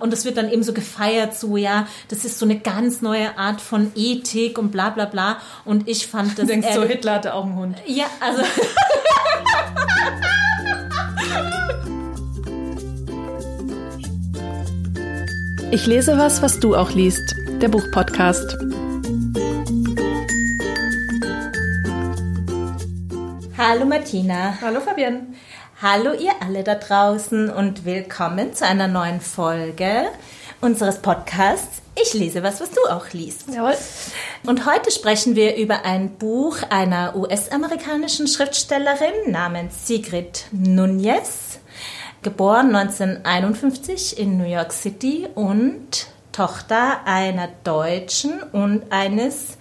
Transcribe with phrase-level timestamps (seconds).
[0.00, 3.38] Und das wird dann eben so gefeiert, so ja, das ist so eine ganz neue
[3.38, 5.36] Art von Ethik und bla bla bla.
[5.64, 6.46] Und ich fand das.
[6.46, 7.76] Du denkst so, Hitler hatte auch einen Hund.
[7.86, 8.42] Ja, also.
[15.70, 17.34] Ich lese was, was du auch liest.
[17.60, 18.56] Der Buchpodcast.
[23.58, 24.56] Hallo Martina.
[24.60, 25.26] Hallo Fabienne.
[25.86, 30.06] Hallo ihr alle da draußen und willkommen zu einer neuen Folge
[30.62, 33.50] unseres Podcasts Ich lese was, was du auch liest.
[33.54, 33.74] Jawohl.
[34.46, 41.60] Und heute sprechen wir über ein Buch einer US-amerikanischen Schriftstellerin namens Sigrid Nunez,
[42.22, 49.58] geboren 1951 in New York City und Tochter einer Deutschen und eines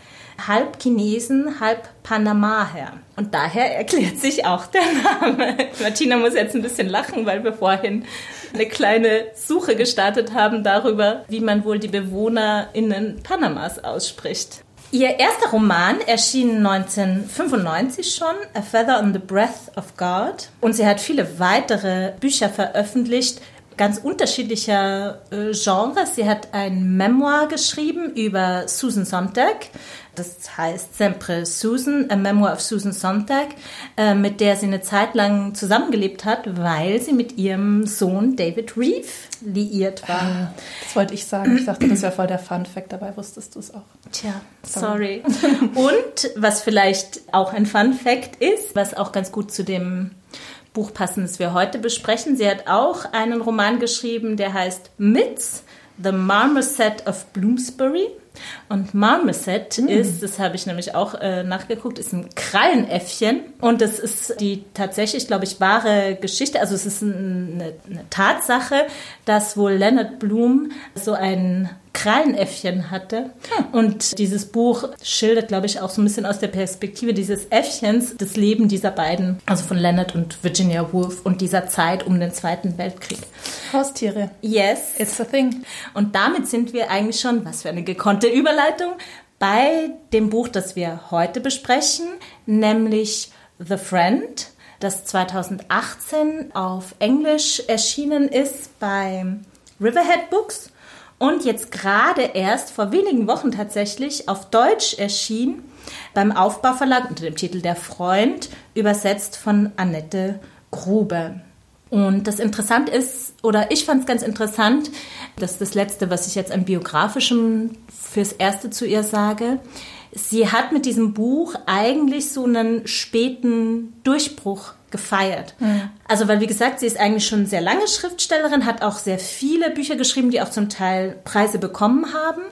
[0.47, 2.93] halb Chinesen, halb Panamaher.
[3.15, 5.57] Und daher erklärt sich auch der Name.
[5.81, 8.05] Martina muss jetzt ein bisschen lachen, weil wir vorhin
[8.53, 14.63] eine kleine Suche gestartet haben darüber, wie man wohl die BewohnerInnen Panamas ausspricht.
[14.93, 20.49] Ihr erster Roman erschien 1995 schon, A Feather on the Breath of God.
[20.61, 23.41] Und sie hat viele weitere Bücher veröffentlicht,
[23.77, 26.15] ganz unterschiedlicher äh, Genres.
[26.15, 29.67] Sie hat ein Memoir geschrieben über Susan Sontag.
[30.15, 33.47] Das heißt Sempre Susan, A Memoir of Susan Sontag,
[33.97, 38.77] äh, mit der sie eine Zeit lang zusammengelebt hat, weil sie mit ihrem Sohn David
[38.77, 39.07] Reeve
[39.41, 40.21] liiert war.
[40.21, 41.57] Ah, das wollte ich sagen.
[41.57, 42.93] Ich dachte, das wäre voll der Fun Fact.
[42.93, 43.81] Dabei wusstest du es auch.
[44.11, 45.23] Tja, sorry.
[45.73, 50.11] Und was vielleicht auch ein Fun Fact ist, was auch ganz gut zu dem
[50.73, 52.35] Buch passen, das wir heute besprechen.
[52.35, 55.63] Sie hat auch einen Roman geschrieben, der heißt Myths,
[56.01, 58.07] The Marmoset of Bloomsbury.
[58.67, 59.87] Und Marmoset mm.
[59.87, 63.41] ist, das habe ich nämlich auch äh, nachgeguckt, ist ein Krallenäffchen.
[63.61, 66.59] Und das ist die tatsächlich, glaube ich, wahre Geschichte.
[66.59, 68.87] Also es ist eine, eine Tatsache,
[69.25, 73.29] dass wohl Leonard Bloom so ein Krallenäffchen hatte.
[73.55, 73.65] Hm.
[73.71, 78.17] Und dieses Buch schildert, glaube ich, auch so ein bisschen aus der Perspektive dieses Äffchens
[78.17, 82.33] das Leben dieser beiden, also von Leonard und Virginia Woolf und dieser Zeit um den
[82.33, 83.19] Zweiten Weltkrieg.
[83.71, 84.31] Haustiere.
[84.41, 84.79] Yes.
[84.97, 85.63] It's a thing.
[85.93, 88.93] Und damit sind wir eigentlich schon, was für eine gekonnte Überleitung,
[89.39, 92.07] bei dem Buch, das wir heute besprechen,
[92.45, 94.47] nämlich The Friend,
[94.79, 99.25] das 2018 auf Englisch erschienen ist bei
[99.79, 100.69] Riverhead Books
[101.19, 105.63] und jetzt gerade erst vor wenigen Wochen tatsächlich auf Deutsch erschien
[106.13, 110.39] beim Aufbauverlag unter dem Titel Der Freund, übersetzt von Annette
[110.71, 111.41] Grube.
[111.89, 114.89] Und das interessant ist, oder ich fand es ganz interessant,
[115.35, 119.59] das ist das Letzte, was ich jetzt an biografischem fürs Erste zu ihr sage.
[120.15, 125.55] Sie hat mit diesem Buch eigentlich so einen späten Durchbruch gefeiert.
[125.59, 125.89] Mhm.
[126.07, 129.71] Also, weil wie gesagt, sie ist eigentlich schon sehr lange Schriftstellerin, hat auch sehr viele
[129.71, 132.43] Bücher geschrieben, die auch zum Teil Preise bekommen haben.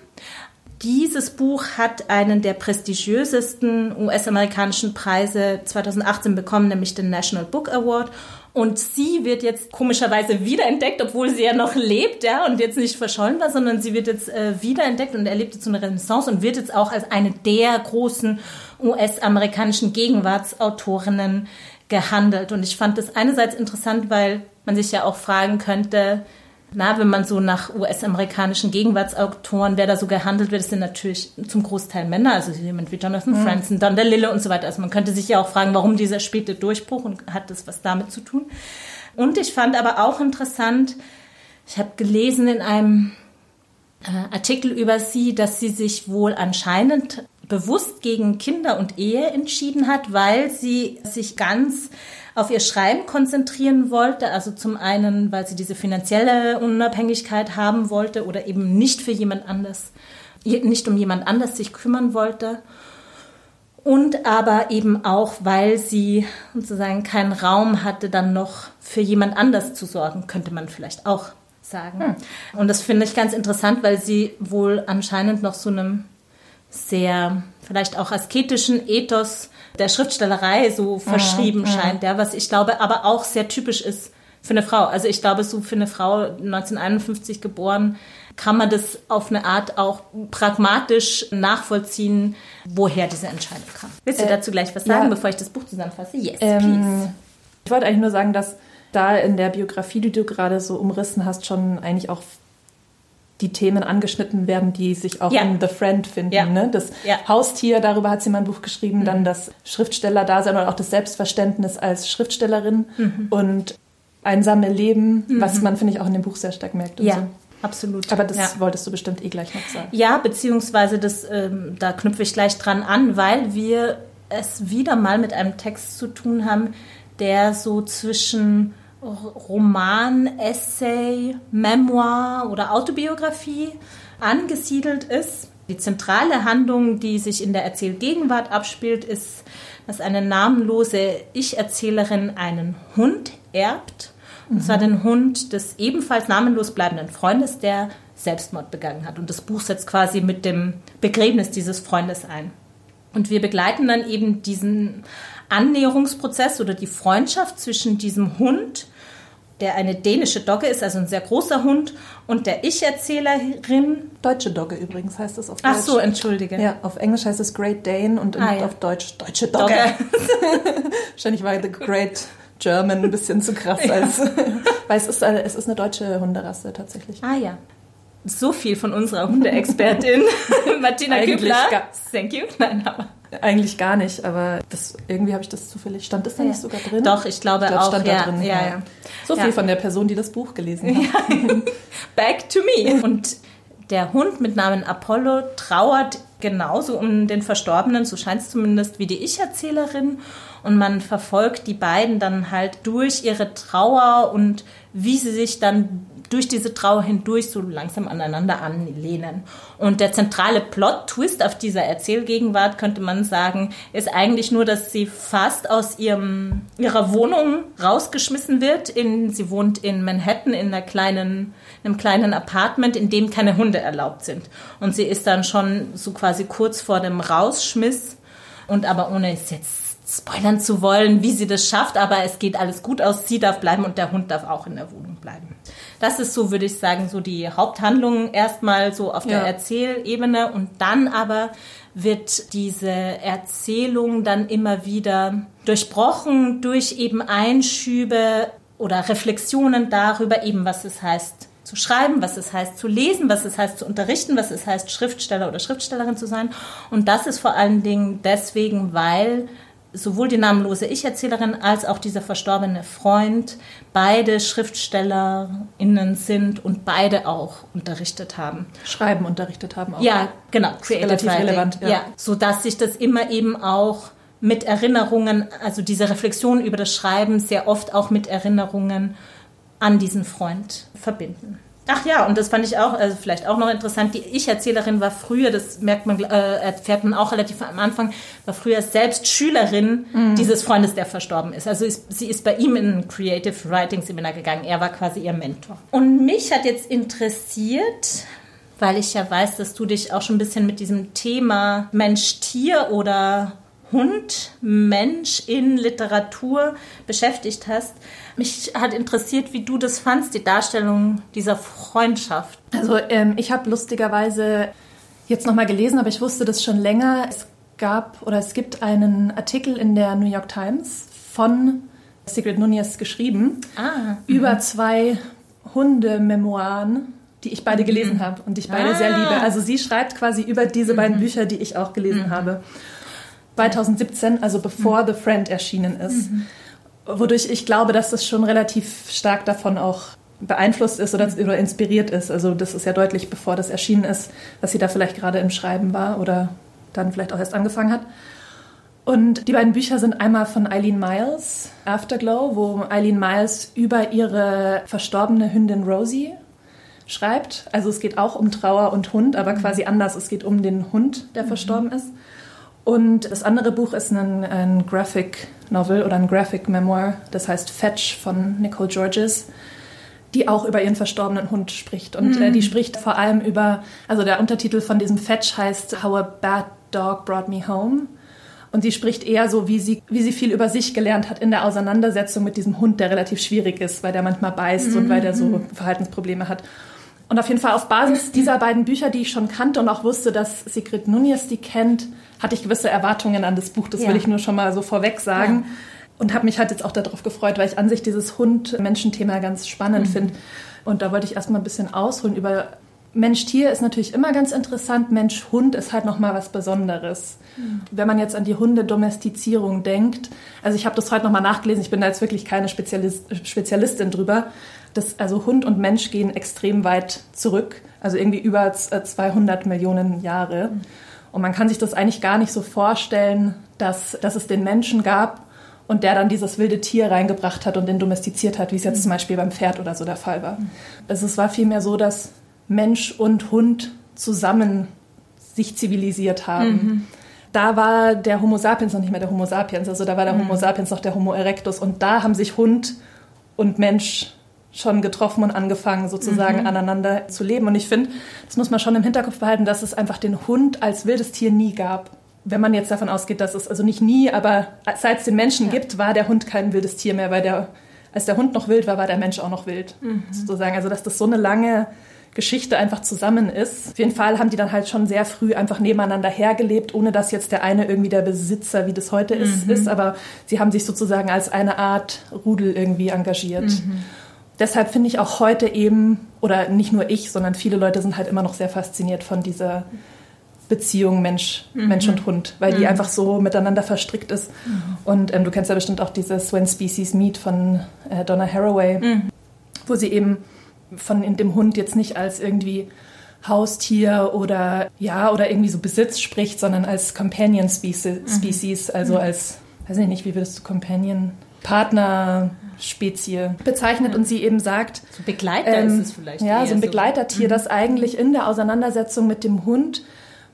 [0.82, 8.12] Dieses Buch hat einen der prestigiösesten US-amerikanischen Preise 2018 bekommen, nämlich den National Book Award.
[8.54, 12.98] Und sie wird jetzt komischerweise wiederentdeckt, obwohl sie ja noch lebt, ja, und jetzt nicht
[12.98, 16.58] verschollen war, sondern sie wird jetzt äh, wiederentdeckt und erlebt jetzt eine Renaissance und wird
[16.58, 18.40] jetzt auch als eine der großen
[18.82, 21.48] US-amerikanischen Gegenwartsautorinnen
[21.88, 22.52] gehandelt.
[22.52, 26.26] Und ich fand das einerseits interessant, weil man sich ja auch fragen könnte,
[26.74, 31.32] na, wenn man so nach US-amerikanischen Gegenwartsautoren, wer da so gehandelt wird, das sind natürlich
[31.48, 33.44] zum Großteil Männer, also jemand wie Jonathan mhm.
[33.44, 34.68] Franzen, Don DeLille und so weiter.
[34.68, 37.82] Also man könnte sich ja auch fragen, warum dieser späte Durchbruch und hat das was
[37.82, 38.46] damit zu tun.
[39.18, 40.96] Und ich fand aber auch interessant,
[41.68, 43.12] ich habe gelesen in einem
[44.04, 49.88] äh, Artikel über sie, dass sie sich wohl anscheinend bewusst gegen Kinder und Ehe entschieden
[49.88, 51.90] hat, weil sie sich ganz
[52.34, 54.32] auf ihr Schreiben konzentrieren wollte.
[54.32, 59.50] Also zum einen, weil sie diese finanzielle Unabhängigkeit haben wollte oder eben nicht für jemand
[59.50, 59.92] anders,
[60.46, 62.64] nicht um jemand anders sich kümmern wollte.
[63.84, 69.74] Und aber eben auch, weil sie sozusagen keinen Raum hatte, dann noch für jemand anders
[69.74, 71.32] zu sorgen, könnte man vielleicht auch
[71.62, 72.00] sagen.
[72.00, 72.16] Hm.
[72.60, 76.06] Und das finde ich ganz interessant, weil sie wohl anscheinend noch so einem
[76.72, 82.82] sehr vielleicht auch asketischen Ethos der Schriftstellerei so verschrieben ja, scheint, ja, was ich glaube
[82.82, 84.86] aber auch sehr typisch ist für eine Frau.
[84.86, 87.98] Also ich glaube, so für eine Frau 1951 geboren,
[88.36, 90.02] kann man das auf eine Art auch
[90.32, 92.36] pragmatisch nachvollziehen,
[92.66, 93.92] woher diese Entscheidung kam.
[94.04, 96.18] Willst du äh, dazu gleich was sagen, ja, bevor ich das Buch zusammenfasse?
[96.18, 97.14] Yes, ähm, please.
[97.66, 98.56] Ich wollte eigentlich nur sagen, dass
[98.92, 102.24] da in der Biografie, die du gerade so umrissen hast, schon eigentlich auch
[103.42, 105.42] die Themen angeschnitten werden, die sich auch ja.
[105.42, 106.34] in The Friend finden.
[106.34, 106.46] Ja.
[106.46, 106.70] Ne?
[106.72, 107.18] Das ja.
[107.28, 109.06] Haustier, darüber hat sie mal ein Buch geschrieben, mhm.
[109.06, 113.28] dann das Schriftsteller-Dasein oder auch das Selbstverständnis als Schriftstellerin mhm.
[113.30, 113.76] und
[114.24, 115.42] einsame Leben, mhm.
[115.42, 117.00] was man, finde ich, auch in dem Buch sehr stark merkt.
[117.00, 117.16] ja.
[117.16, 117.22] So.
[117.64, 118.12] absolut.
[118.12, 118.50] Aber das ja.
[118.60, 119.88] wolltest du bestimmt eh gleich noch sagen.
[119.92, 123.98] Ja, beziehungsweise das, ähm, da knüpfe ich gleich dran an, weil wir
[124.30, 126.74] es wieder mal mit einem Text zu tun haben,
[127.20, 133.70] der so zwischen Roman, Essay, Memoir oder Autobiografie
[134.20, 135.50] angesiedelt ist.
[135.70, 139.44] Die zentrale Handlung, die sich in der Erzählgegenwart abspielt, ist,
[139.88, 144.14] dass eine namenlose Ich-Erzählerin einen Hund erbt.
[144.50, 144.62] Und mhm.
[144.62, 149.18] zwar den Hund des ebenfalls namenlos bleibenden Freundes, der Selbstmord begangen hat.
[149.18, 152.52] Und das Buch setzt quasi mit dem Begräbnis dieses Freundes ein.
[153.14, 155.04] Und wir begleiten dann eben diesen
[155.50, 158.88] Annäherungsprozess oder die Freundschaft zwischen diesem Hund
[159.62, 161.94] der eine dänische Dogge ist, also ein sehr großer Hund,
[162.28, 164.12] und der Ich-Erzählerin.
[164.22, 165.74] Deutsche Dogge übrigens heißt das auf Deutsch.
[165.76, 166.60] Ach so, entschuldige.
[166.60, 168.66] Ja, auf Englisch heißt es Great Dane und ah, ja.
[168.66, 169.74] auf Deutsch Deutsche Dogge.
[169.74, 170.92] Dogge.
[171.12, 172.28] Wahrscheinlich war The Great
[172.60, 173.94] German ein bisschen zu krass, ja.
[173.94, 174.20] als,
[174.88, 177.24] weil es ist, es ist eine deutsche Hunderasse tatsächlich.
[177.24, 177.58] Ah ja.
[178.24, 180.22] So viel von unserer Hundeexpertin
[180.82, 181.90] Martina Kübler.
[182.12, 182.46] Thank you.
[182.60, 183.08] Nein, aber
[183.40, 186.06] eigentlich gar nicht, aber das, irgendwie habe ich das zufällig.
[186.06, 187.04] Stand das da nicht sogar drin?
[187.04, 187.88] Doch, ich glaube ich glaub, auch.
[187.88, 188.42] Stand ja, da drin.
[188.42, 188.82] Ja, ja.
[189.26, 191.30] So viel von der Person, die das Buch gelesen hat.
[192.16, 193.02] Back to me.
[193.02, 193.38] Und
[193.90, 199.08] der Hund mit Namen Apollo trauert genauso um den Verstorbenen, so scheint es zumindest, wie
[199.08, 200.20] die Ich-Erzählerin.
[200.64, 204.64] Und man verfolgt die beiden dann halt durch ihre Trauer und
[204.94, 209.44] wie sie sich dann durch diese Trauer hindurch so langsam aneinander anlehnen.
[209.78, 215.06] Und der zentrale Plot-Twist auf dieser Erzählgegenwart, könnte man sagen, ist eigentlich nur, dass sie
[215.06, 218.90] fast aus ihrem, ihrer Wohnung rausgeschmissen wird.
[218.90, 223.80] In, sie wohnt in Manhattan in einer kleinen, einem kleinen Apartment, in dem keine Hunde
[223.80, 224.50] erlaubt sind.
[224.80, 228.18] Und sie ist dann schon so quasi kurz vor dem Rausschmiss
[228.68, 229.81] und aber ohne es jetzt
[230.12, 233.28] spoilern zu wollen, wie sie das schafft, aber es geht alles gut aus.
[233.28, 235.56] Sie darf bleiben und der Hund darf auch in der Wohnung bleiben.
[236.02, 239.46] Das ist so, würde ich sagen, so die Haupthandlung erstmal so auf der ja.
[239.46, 241.52] Erzählebene und dann aber
[241.94, 250.84] wird diese Erzählung dann immer wieder durchbrochen durch eben Einschübe oder Reflexionen darüber eben, was
[250.84, 254.52] es heißt zu schreiben, was es heißt zu lesen, was es heißt zu unterrichten, was
[254.52, 256.50] es heißt Schriftsteller oder Schriftstellerin zu sein.
[256.90, 259.48] Und das ist vor allen Dingen deswegen, weil
[259.94, 263.58] sowohl die namenlose Ich-Erzählerin als auch dieser verstorbene Freund
[263.94, 268.68] beide SchriftstellerInnen sind und beide auch unterrichtet haben.
[268.86, 270.02] Schreiben unterrichtet haben auch.
[270.02, 270.72] Ja, genau.
[270.82, 271.46] Creative Relativ Writing.
[271.46, 271.78] relevant.
[271.82, 271.90] Ja.
[271.90, 277.40] ja, sodass sich das immer eben auch mit Erinnerungen, also diese Reflexion über das Schreiben
[277.40, 279.16] sehr oft auch mit Erinnerungen
[279.80, 281.60] an diesen Freund verbinden.
[281.94, 284.14] Ach ja, und das fand ich auch, also vielleicht auch noch interessant.
[284.16, 288.14] Die Ich-Erzählerin war früher, das merkt man, äh, erfährt man auch relativ am Anfang,
[288.46, 290.36] war früher selbst Schülerin mhm.
[290.36, 291.68] dieses Freundes, der verstorben ist.
[291.68, 294.64] Also ist, sie ist bei ihm in ein Creative Writing Seminar gegangen.
[294.64, 295.78] Er war quasi ihr Mentor.
[295.92, 298.24] Und mich hat jetzt interessiert,
[298.80, 302.88] weil ich ja weiß, dass du dich auch schon ein bisschen mit diesem Thema Mensch-Tier
[302.92, 303.54] oder
[303.92, 306.76] Hund, Mensch in Literatur
[307.08, 307.94] beschäftigt hast.
[308.38, 312.60] Mich hat interessiert, wie du das fandst, die Darstellung dieser Freundschaft.
[312.74, 314.70] Also ähm, ich habe lustigerweise
[315.28, 317.26] jetzt nochmal gelesen, aber ich wusste das schon länger.
[317.30, 317.48] Es
[317.78, 321.84] gab oder es gibt einen Artikel in der New York Times von
[322.26, 325.18] Sigrid Nunez geschrieben ah, über zwei
[325.74, 328.22] Hundememoiren, die ich beide gelesen mhm.
[328.22, 328.96] habe und die ich beide ah.
[328.96, 329.42] sehr liebe.
[329.42, 331.22] Also sie schreibt quasi über diese beiden mhm.
[331.22, 332.30] Bücher, die ich auch gelesen mhm.
[332.30, 332.64] habe.
[333.56, 335.08] 2017, also bevor mhm.
[335.08, 336.32] The Friend erschienen ist.
[336.32, 336.46] Mhm.
[337.06, 342.10] Wodurch ich glaube, dass das schon relativ stark davon auch beeinflusst ist oder, oder inspiriert
[342.10, 342.32] ist.
[342.32, 345.50] Also das ist ja deutlich, bevor das erschienen ist, dass sie da vielleicht gerade im
[345.50, 346.50] Schreiben war oder
[346.94, 348.02] dann vielleicht auch erst angefangen hat.
[349.04, 354.84] Und die beiden Bücher sind einmal von Eileen Miles, Afterglow, wo Eileen Miles über ihre
[354.86, 356.34] verstorbene Hündin Rosie
[357.08, 357.66] schreibt.
[357.72, 360.16] Also es geht auch um Trauer und Hund, aber quasi anders.
[360.16, 361.48] Es geht um den Hund, der mhm.
[361.48, 362.08] verstorben ist.
[362.84, 367.70] Und das andere Buch ist ein, ein Graphic Novel oder ein Graphic Memoir, das heißt
[367.70, 369.48] Fetch von Nicole Georges,
[370.34, 372.16] die auch über ihren verstorbenen Hund spricht.
[372.16, 372.42] Und mhm.
[372.42, 376.22] äh, die spricht vor allem über, also der Untertitel von diesem Fetch heißt How a
[376.24, 378.08] Bad Dog Brought Me Home.
[378.72, 381.52] Und sie spricht eher so, wie sie, wie sie viel über sich gelernt hat in
[381.52, 384.98] der Auseinandersetzung mit diesem Hund, der relativ schwierig ist, weil der manchmal beißt mhm.
[384.98, 385.70] und weil der so mhm.
[385.74, 386.64] Verhaltensprobleme hat.
[387.28, 390.04] Und auf jeden Fall auf Basis dieser beiden Bücher, die ich schon kannte und auch
[390.04, 392.08] wusste, dass Sigrid Nunez die kennt,
[392.42, 393.88] hatte ich gewisse Erwartungen an das Buch.
[393.88, 394.10] Das ja.
[394.10, 395.66] will ich nur schon mal so vorweg sagen.
[395.66, 395.72] Ja.
[396.20, 399.68] Und habe mich halt jetzt auch darauf gefreut, weil ich an sich dieses Hund-Menschen-Thema ganz
[399.68, 400.12] spannend mhm.
[400.12, 400.34] finde.
[400.86, 402.78] Und da wollte ich erstmal ein bisschen ausholen über
[403.14, 405.12] Mensch-Tier ist natürlich immer ganz interessant.
[405.12, 407.38] Mensch-Hund ist halt nochmal was Besonderes.
[407.58, 407.82] Mhm.
[407.92, 410.30] Wenn man jetzt an die Hundedomestizierung denkt,
[410.64, 414.12] also ich habe das heute nochmal nachgelesen, ich bin da jetzt wirklich keine Spezialist, Spezialistin
[414.12, 414.48] drüber,
[414.94, 420.72] Das, also Hund und Mensch gehen extrem weit zurück, also irgendwie über 200 Millionen Jahre.
[421.32, 425.04] Und man kann sich das eigentlich gar nicht so vorstellen, dass, dass es den Menschen
[425.04, 425.46] gab
[425.88, 429.04] und der dann dieses wilde Tier reingebracht hat und den domestiziert hat, wie es jetzt
[429.04, 430.58] zum Beispiel beim Pferd oder so der Fall war.
[431.08, 432.32] Also es war vielmehr so, dass
[432.68, 434.88] Mensch und Hund zusammen
[435.38, 436.70] sich zivilisiert haben.
[436.70, 437.08] Mhm.
[437.52, 440.34] Da war der Homo sapiens noch nicht mehr der Homo sapiens, also da war der
[440.34, 440.42] mhm.
[440.42, 442.96] Homo sapiens noch der Homo erectus und da haben sich Hund
[443.58, 444.34] und Mensch
[444.72, 446.68] schon getroffen und angefangen, sozusagen mhm.
[446.68, 447.68] aneinander zu leben.
[447.68, 448.10] Und ich finde,
[448.46, 451.52] das muss man schon im Hinterkopf behalten, dass es einfach den Hund als wildes Tier
[451.52, 452.12] nie gab.
[452.44, 455.68] Wenn man jetzt davon ausgeht, dass es, also nicht nie, aber seit es den Menschen
[455.68, 455.74] ja.
[455.74, 457.68] gibt, war der Hund kein wildes Tier mehr, weil der,
[458.14, 460.24] als der Hund noch wild war, war der Mensch auch noch wild, mhm.
[460.32, 460.76] sozusagen.
[460.76, 461.88] Also, dass das so eine lange
[462.34, 463.90] Geschichte einfach zusammen ist.
[463.92, 467.32] Auf jeden Fall haben die dann halt schon sehr früh einfach nebeneinander hergelebt, ohne dass
[467.32, 469.74] jetzt der eine irgendwie der Besitzer, wie das heute ist, mhm.
[469.74, 469.88] ist.
[469.90, 473.70] Aber sie haben sich sozusagen als eine Art Rudel irgendwie engagiert.
[473.70, 474.04] Mhm.
[474.62, 478.28] Deshalb finde ich auch heute eben, oder nicht nur ich, sondern viele Leute sind halt
[478.28, 479.86] immer noch sehr fasziniert von dieser
[480.70, 481.88] Beziehung Mensch, mhm.
[481.88, 482.90] Mensch und Hund, weil die mhm.
[482.90, 484.52] einfach so miteinander verstrickt ist.
[484.68, 484.98] Mhm.
[485.04, 487.80] Und ähm, du kennst ja bestimmt auch dieses When Species Meet von
[488.12, 489.22] äh, Donna Haraway, mhm.
[489.88, 490.38] wo sie eben
[490.96, 492.88] von dem Hund jetzt nicht als irgendwie
[493.48, 498.94] Haustier oder ja oder irgendwie so Besitz spricht, sondern als Companion Species, mhm.
[498.94, 499.22] also mhm.
[499.22, 501.32] als weiß ich nicht, wie würdest du Companion
[501.64, 502.52] Partner
[502.82, 506.42] Spezie bezeichnet und sie eben sagt, so Begleiter ähm, ist es vielleicht.
[506.42, 507.46] Ja, so ein Begleitertier, so.
[507.46, 507.50] Mhm.
[507.50, 510.04] das eigentlich in der Auseinandersetzung mit dem Hund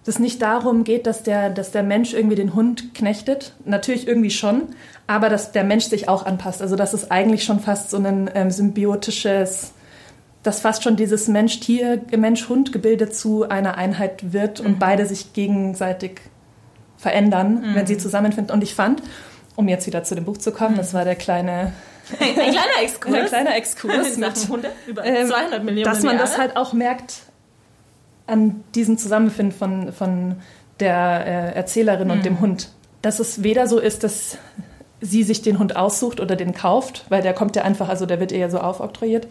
[0.08, 3.54] es nicht darum geht, dass der, dass der Mensch irgendwie den Hund knechtet.
[3.66, 4.64] Natürlich irgendwie schon,
[5.06, 6.62] aber dass der Mensch sich auch anpasst.
[6.62, 9.74] Also dass es eigentlich schon fast so ein ähm, symbiotisches
[10.44, 14.80] dass fast schon dieses Mensch-Tier, Mensch-Hund-Gebilde zu einer Einheit wird und mhm.
[14.80, 16.22] beide sich gegenseitig
[16.96, 17.76] verändern, mhm.
[17.76, 18.54] wenn sie zusammenfinden.
[18.54, 19.04] Und ich fand,
[19.58, 20.78] um jetzt wieder zu dem Buch zu kommen, mhm.
[20.78, 21.74] das war der kleine
[22.20, 23.14] ein kleiner Exkurs.
[23.16, 27.22] Ein kleiner Exkurs mit, 100, über 200 ähm, Millionen Dass man das halt auch merkt
[28.26, 30.36] an diesem Zusammenfinden von, von
[30.80, 32.42] der äh, Erzählerin und dem mhm.
[32.42, 32.72] Hund.
[33.02, 34.38] Dass es weder so ist, dass
[35.00, 38.20] sie sich den Hund aussucht oder den kauft, weil der kommt ja einfach, also der
[38.20, 39.28] wird ihr ja so aufoktroyiert,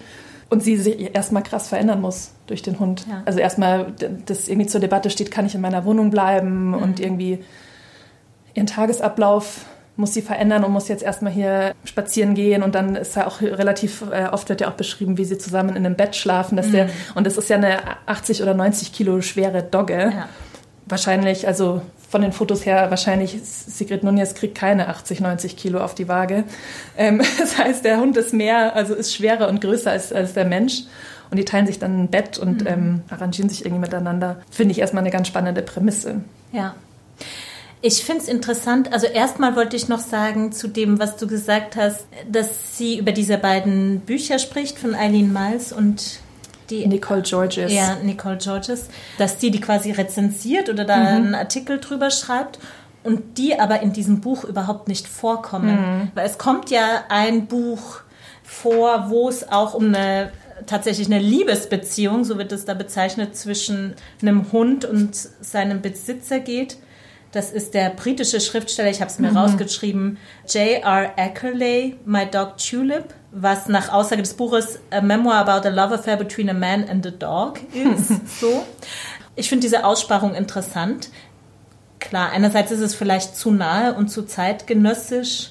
[0.49, 3.05] und sie sich erstmal krass verändern muss durch den Hund.
[3.09, 3.23] Ja.
[3.25, 3.93] Also erstmal,
[4.27, 6.75] das irgendwie zur Debatte steht, kann ich in meiner Wohnung bleiben mhm.
[6.75, 7.41] und irgendwie
[8.55, 9.65] ihren Tagesablauf
[9.97, 13.41] muss sie verändern und muss jetzt erstmal hier spazieren gehen und dann ist ja auch
[13.41, 16.69] relativ äh, oft wird ja auch beschrieben, wie sie zusammen in einem Bett schlafen, dass
[16.69, 16.73] mhm.
[16.73, 20.13] der und das ist ja eine 80 oder 90 Kilo schwere Dogge.
[20.15, 20.29] Ja.
[20.89, 25.95] Wahrscheinlich, also von den Fotos her wahrscheinlich, Sigrid Nunez kriegt keine 80, 90 Kilo auf
[25.95, 26.45] die Waage.
[26.97, 30.45] Ähm, das heißt, der Hund ist mehr, also ist schwerer und größer als, als der
[30.45, 30.83] Mensch.
[31.31, 32.67] Und die teilen sich dann ein Bett und mhm.
[32.69, 34.41] ähm, arrangieren sich irgendwie miteinander.
[34.51, 36.21] Finde ich erstmal eine ganz spannende Prämisse.
[36.53, 36.77] Ja.
[37.87, 38.93] Ich finde es interessant.
[38.93, 43.13] Also erstmal wollte ich noch sagen zu dem, was du gesagt hast, dass sie über
[43.13, 46.19] diese beiden Bücher spricht von Eileen Miles und
[46.69, 47.73] die Nicole Georges.
[47.73, 48.89] Ja, Nicole Georges,
[49.19, 51.07] dass sie die quasi rezensiert oder da mhm.
[51.07, 52.59] einen Artikel drüber schreibt
[53.05, 55.77] und die aber in diesem Buch überhaupt nicht vorkommen.
[55.77, 56.11] Mhm.
[56.17, 58.01] Weil es kommt ja ein Buch
[58.43, 60.33] vor, wo es auch um eine
[60.67, 66.79] tatsächlich eine Liebesbeziehung, so wird es da bezeichnet, zwischen einem Hund und seinem Besitzer geht.
[67.37, 69.37] Das ist der britische Schriftsteller, ich habe es mir mhm.
[69.37, 70.17] rausgeschrieben,
[70.49, 71.13] J.R.
[71.17, 76.17] Ackerley, My Dog Tulip was nach Aussage des Buches A Memoir about a Love Affair
[76.17, 78.09] Between a Man and a Dog ist.
[78.41, 78.65] so.
[79.35, 81.11] Ich finde diese Aussparung interessant.
[82.01, 85.51] Klar, einerseits ist es vielleicht zu nahe und zu zeitgenössisch,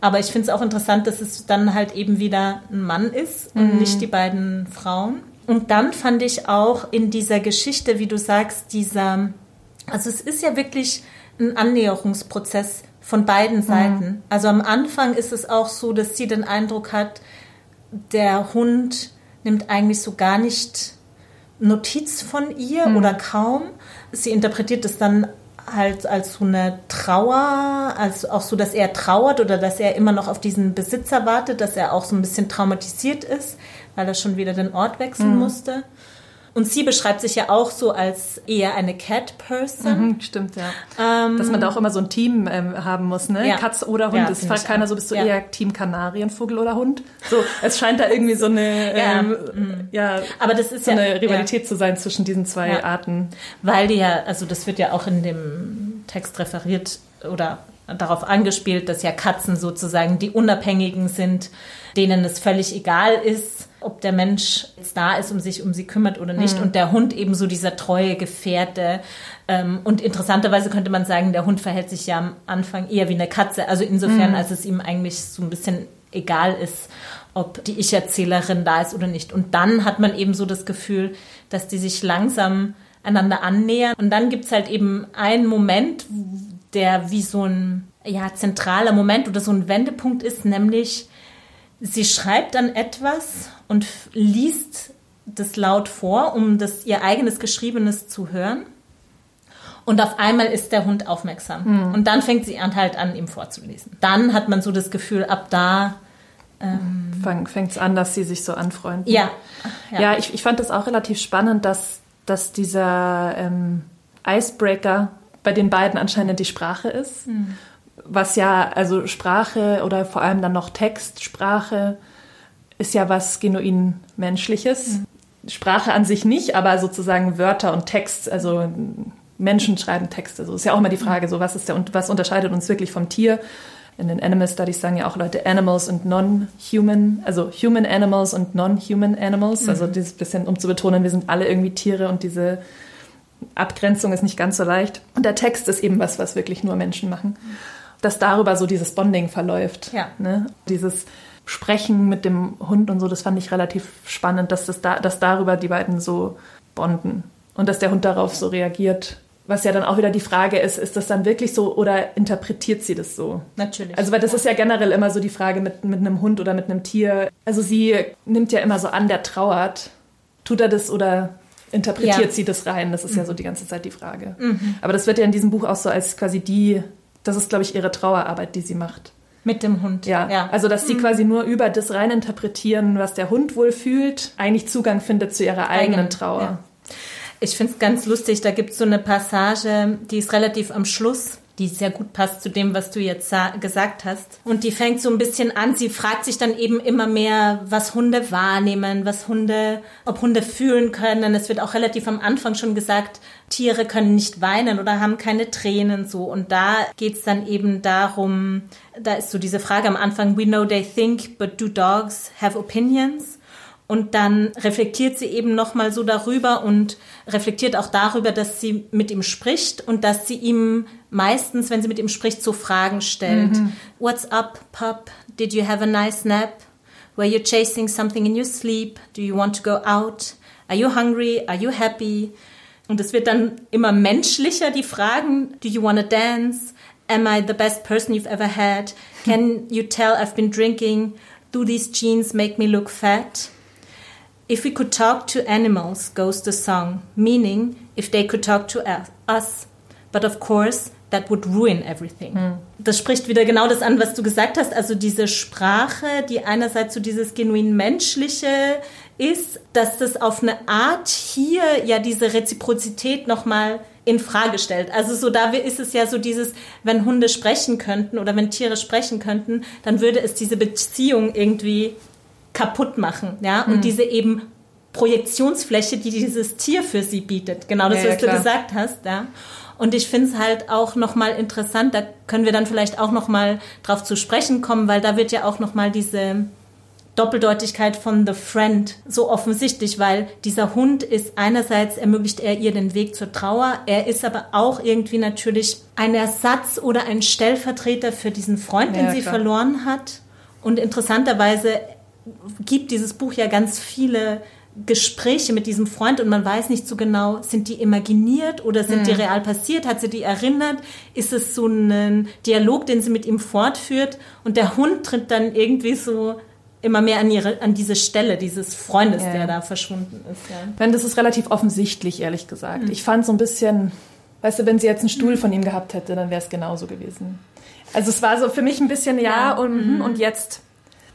[0.00, 3.56] aber ich finde es auch interessant, dass es dann halt eben wieder ein Mann ist
[3.56, 3.80] und mhm.
[3.80, 5.22] nicht die beiden Frauen.
[5.48, 9.30] Und dann fand ich auch in dieser Geschichte, wie du sagst, dieser,
[9.90, 11.02] also es ist ja wirklich
[11.38, 13.62] ein Annäherungsprozess von beiden mhm.
[13.62, 14.04] Seiten.
[14.04, 14.22] Mhm.
[14.28, 17.20] Also am Anfang ist es auch so, dass sie den Eindruck hat,
[18.12, 19.10] der Hund
[19.44, 20.94] nimmt eigentlich so gar nicht
[21.60, 22.96] Notiz von ihr mhm.
[22.96, 23.62] oder kaum.
[24.12, 25.28] Sie interpretiert es dann
[25.72, 30.12] halt als so eine Trauer, als auch so, dass er trauert oder dass er immer
[30.12, 33.56] noch auf diesen Besitzer wartet, dass er auch so ein bisschen traumatisiert ist,
[33.96, 35.40] weil er schon wieder den Ort wechseln mhm.
[35.40, 35.84] musste.
[36.54, 40.06] Und sie beschreibt sich ja auch so als eher eine Cat-Person.
[40.06, 40.70] Mhm, stimmt, ja.
[40.98, 43.46] Ähm, Dass man da auch immer so ein Team ähm, haben muss, ne?
[43.46, 43.56] Ja.
[43.56, 44.30] Katz oder Hund.
[44.30, 45.24] Es fragt keiner so, bist du ja.
[45.24, 47.02] eher Team Kanarienvogel oder Hund?
[47.28, 49.20] So, es scheint da irgendwie so eine, ja.
[49.20, 49.88] Ähm, mhm.
[49.90, 53.30] ja, aber das ist so ja, eine Rivalität zu sein zwischen diesen zwei Arten.
[53.62, 58.88] Weil die ja, also das wird ja auch in dem Text referiert oder darauf angespielt,
[58.88, 61.50] dass ja Katzen sozusagen die Unabhängigen sind,
[61.96, 65.86] denen es völlig egal ist, ob der Mensch jetzt da ist und sich um sie
[65.86, 66.56] kümmert oder nicht.
[66.56, 66.62] Mhm.
[66.62, 69.00] Und der Hund eben so dieser treue Gefährte.
[69.46, 73.14] Ähm, und interessanterweise könnte man sagen, der Hund verhält sich ja am Anfang eher wie
[73.14, 73.68] eine Katze.
[73.68, 74.36] Also insofern, mhm.
[74.36, 76.88] als es ihm eigentlich so ein bisschen egal ist.
[77.34, 79.32] ob die Ich-Erzählerin da ist oder nicht.
[79.32, 81.14] Und dann hat man eben so das Gefühl,
[81.50, 83.94] dass die sich langsam einander annähern.
[83.98, 86.06] Und dann gibt es halt eben einen Moment,
[86.74, 91.08] der wie so ein ja, zentraler Moment oder so ein Wendepunkt ist, nämlich
[91.80, 94.92] sie schreibt dann etwas und liest
[95.26, 98.66] das laut vor, um das ihr eigenes Geschriebenes zu hören.
[99.86, 101.64] Und auf einmal ist der Hund aufmerksam.
[101.64, 101.94] Mhm.
[101.94, 103.96] Und dann fängt sie an, halt an, ihm vorzulesen.
[104.00, 105.96] Dann hat man so das Gefühl, ab da
[106.60, 107.12] ähm,
[107.46, 109.12] fängt es an, dass sie sich so anfreunden.
[109.12, 109.30] Ja.
[109.90, 113.82] Ja, ja ich, ich fand das auch relativ spannend, dass, dass dieser ähm,
[114.26, 115.10] Icebreaker
[115.44, 117.28] bei den beiden anscheinend die Sprache ist.
[117.28, 117.54] Mhm.
[118.04, 121.96] Was ja, also Sprache oder vor allem dann noch Textsprache
[122.78, 124.98] ist ja was genuin Menschliches.
[124.98, 125.50] Mhm.
[125.50, 128.68] Sprache an sich nicht, aber sozusagen Wörter und Text, also
[129.38, 130.44] Menschen schreiben Texte.
[130.44, 132.90] So ist ja auch immer die Frage, so was ist der, was unterscheidet uns wirklich
[132.90, 133.38] vom Tier?
[133.96, 138.54] In den Animal Studies sagen ja auch Leute Animals und Non-Human, also Human Animals und
[138.54, 139.62] Non-Human Animals.
[139.62, 139.68] Mhm.
[139.68, 142.58] Also dieses bisschen, um zu betonen, wir sind alle irgendwie Tiere und diese
[143.54, 145.02] Abgrenzung ist nicht ganz so leicht.
[145.14, 147.36] Und der Text ist eben was, was wirklich nur Menschen machen.
[148.00, 149.92] Dass darüber so dieses Bonding verläuft.
[149.92, 150.08] Ja.
[150.18, 150.46] Ne?
[150.68, 151.06] Dieses
[151.46, 155.20] Sprechen mit dem Hund und so, das fand ich relativ spannend, dass, das da, dass
[155.20, 156.38] darüber die beiden so
[156.74, 157.24] bonden.
[157.54, 160.78] Und dass der Hund darauf so reagiert was ja dann auch wieder die Frage ist,
[160.78, 163.42] ist das dann wirklich so oder interpretiert sie das so?
[163.56, 163.96] Natürlich.
[163.98, 166.54] Also, weil das ist ja generell immer so die Frage mit, mit einem Hund oder
[166.54, 167.30] mit einem Tier.
[167.44, 169.90] Also, sie nimmt ja immer so an, der trauert.
[170.44, 171.34] Tut er das oder
[171.74, 172.30] interpretiert ja.
[172.30, 172.92] sie das rein?
[172.92, 173.18] Das ist mhm.
[173.18, 174.36] ja so die ganze Zeit die Frage.
[174.38, 174.76] Mhm.
[174.80, 176.82] Aber das wird ja in diesem Buch auch so als quasi die,
[177.22, 179.12] das ist, glaube ich, ihre Trauerarbeit, die sie macht.
[179.44, 180.06] Mit dem Hund.
[180.06, 180.28] Ja.
[180.30, 180.48] ja.
[180.50, 181.00] Also, dass sie mhm.
[181.00, 185.44] quasi nur über das rein interpretieren, was der Hund wohl fühlt, eigentlich Zugang findet zu
[185.44, 186.40] ihrer eigenen Eigen, Trauer.
[186.40, 186.58] Ja.
[187.40, 190.86] Ich finde es ganz lustig, da gibt es so eine Passage, die ist relativ am
[190.86, 194.40] Schluss, die sehr gut passt zu dem, was du jetzt gesagt hast.
[194.44, 197.94] Und die fängt so ein bisschen an, sie fragt sich dann eben immer mehr, was
[197.94, 201.34] Hunde wahrnehmen, was Hunde, ob Hunde fühlen können.
[201.34, 203.20] Es wird auch relativ am Anfang schon gesagt,
[203.50, 206.24] Tiere können nicht weinen oder haben keine Tränen so.
[206.24, 208.62] Und da geht es dann eben darum,
[209.00, 212.58] da ist so diese Frage am Anfang, we know they think, but do dogs have
[212.58, 213.38] opinions?
[213.86, 216.96] Und dann reflektiert sie eben nochmal so darüber und
[217.28, 221.88] reflektiert auch darüber, dass sie mit ihm spricht und dass sie ihm meistens, wenn sie
[221.88, 223.52] mit ihm spricht, so Fragen stellt.
[223.52, 223.72] Mhm.
[223.98, 225.10] What's up, pup?
[225.38, 226.62] Did you have a nice nap?
[227.16, 228.98] Were you chasing something in your sleep?
[229.14, 230.34] Do you want to go out?
[230.68, 231.46] Are you hungry?
[231.46, 232.32] Are you happy?
[232.88, 235.56] Und es wird dann immer menschlicher, die Fragen.
[235.60, 236.74] Do you want to dance?
[237.06, 238.92] Am I the best person you've ever had?
[239.24, 241.14] Can you tell I've been drinking?
[241.52, 243.50] Do these jeans make me look fat?
[244.48, 248.82] If we could talk to animals, goes the song, meaning if they could talk to
[249.28, 249.66] us.
[250.12, 252.34] But of course, that would ruin everything.
[252.34, 252.58] Hm.
[252.78, 254.74] Das spricht wieder genau das an, was du gesagt hast.
[254.74, 258.48] Also diese Sprache, die einerseits so dieses genuin menschliche
[259.16, 264.92] ist, dass das auf eine Art hier ja diese Reziprozität nochmal in Frage stellt.
[264.92, 268.76] Also so da ist es ja so dieses, wenn Hunde sprechen könnten oder wenn Tiere
[268.76, 271.94] sprechen könnten, dann würde es diese Beziehung irgendwie
[272.52, 273.80] kaputt machen, ja, und mhm.
[273.80, 274.42] diese eben
[274.92, 277.66] Projektionsfläche, die dieses Tier für sie bietet.
[277.66, 279.26] Genau das, ja, was ja, du gesagt hast, ja.
[279.76, 283.60] Und ich finde es halt auch nochmal interessant, da können wir dann vielleicht auch nochmal
[283.82, 286.46] drauf zu sprechen kommen, weil da wird ja auch nochmal diese
[287.16, 292.94] Doppeldeutigkeit von The Friend so offensichtlich, weil dieser Hund ist einerseits ermöglicht er ihr den
[292.94, 298.30] Weg zur Trauer, er ist aber auch irgendwie natürlich ein Ersatz oder ein Stellvertreter für
[298.30, 299.34] diesen Freund, den ja, sie klar.
[299.34, 300.20] verloren hat.
[300.62, 301.80] Und interessanterweise
[302.64, 304.40] gibt dieses Buch ja ganz viele
[304.86, 309.02] Gespräche mit diesem Freund und man weiß nicht so genau, sind die imaginiert oder sind
[309.02, 309.04] mhm.
[309.04, 309.86] die real passiert?
[309.86, 310.78] Hat sie die erinnert?
[311.14, 314.18] Ist es so ein Dialog, den sie mit ihm fortführt?
[314.42, 316.40] Und der Hund tritt dann irgendwie so
[316.82, 319.32] immer mehr an, ihre, an diese Stelle dieses Freundes, ja.
[319.32, 320.50] der da verschwunden ist.
[320.50, 320.56] Ja.
[320.76, 322.84] Wenn das ist relativ offensichtlich, ehrlich gesagt.
[322.84, 322.90] Mhm.
[322.90, 323.92] Ich fand so ein bisschen,
[324.42, 326.86] weißt du, wenn sie jetzt einen Stuhl von ihm gehabt hätte, dann wäre es genauso
[326.86, 327.38] gewesen.
[327.94, 329.54] Also es war so für mich ein bisschen ja, ja.
[329.54, 330.00] und, mhm.
[330.02, 330.60] und jetzt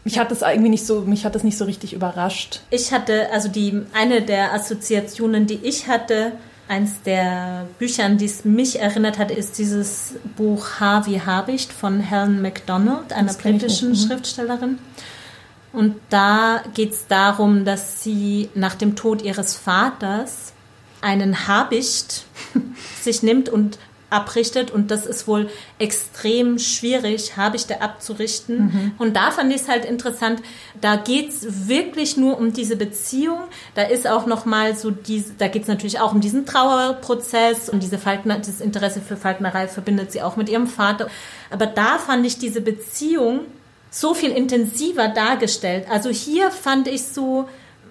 [0.04, 2.62] mich hat das irgendwie nicht so, mich hat das nicht so richtig überrascht.
[2.70, 6.34] Ich hatte, also die, eine der Assoziationen, die ich hatte,
[6.68, 11.74] eins der Bücher, an die es mich erinnert hat, ist dieses Buch H wie Habicht
[11.74, 13.96] von Helen MacDonald, einer britischen mhm.
[13.96, 14.78] Schriftstellerin.
[15.74, 20.54] Und da geht es darum, dass sie nach dem Tod ihres Vaters
[21.02, 22.26] einen Habicht
[23.02, 23.78] sich nimmt und
[24.10, 28.58] abrichtet und das ist wohl extrem schwierig, habe ich da abzurichten.
[28.58, 28.92] Mhm.
[28.98, 30.42] Und da fand ich es halt interessant,
[30.82, 33.40] da geht's wirklich nur um diese Beziehung.
[33.76, 37.98] Da ist auch nochmal so diese, da geht's natürlich auch um diesen Trauerprozess und diese
[37.98, 41.08] Falkner, das Interesse für Falknerei verbindet sie auch mit ihrem Vater.
[41.50, 43.42] Aber da fand ich diese Beziehung
[43.92, 45.88] so viel intensiver dargestellt.
[45.90, 47.48] Also hier fand ich so,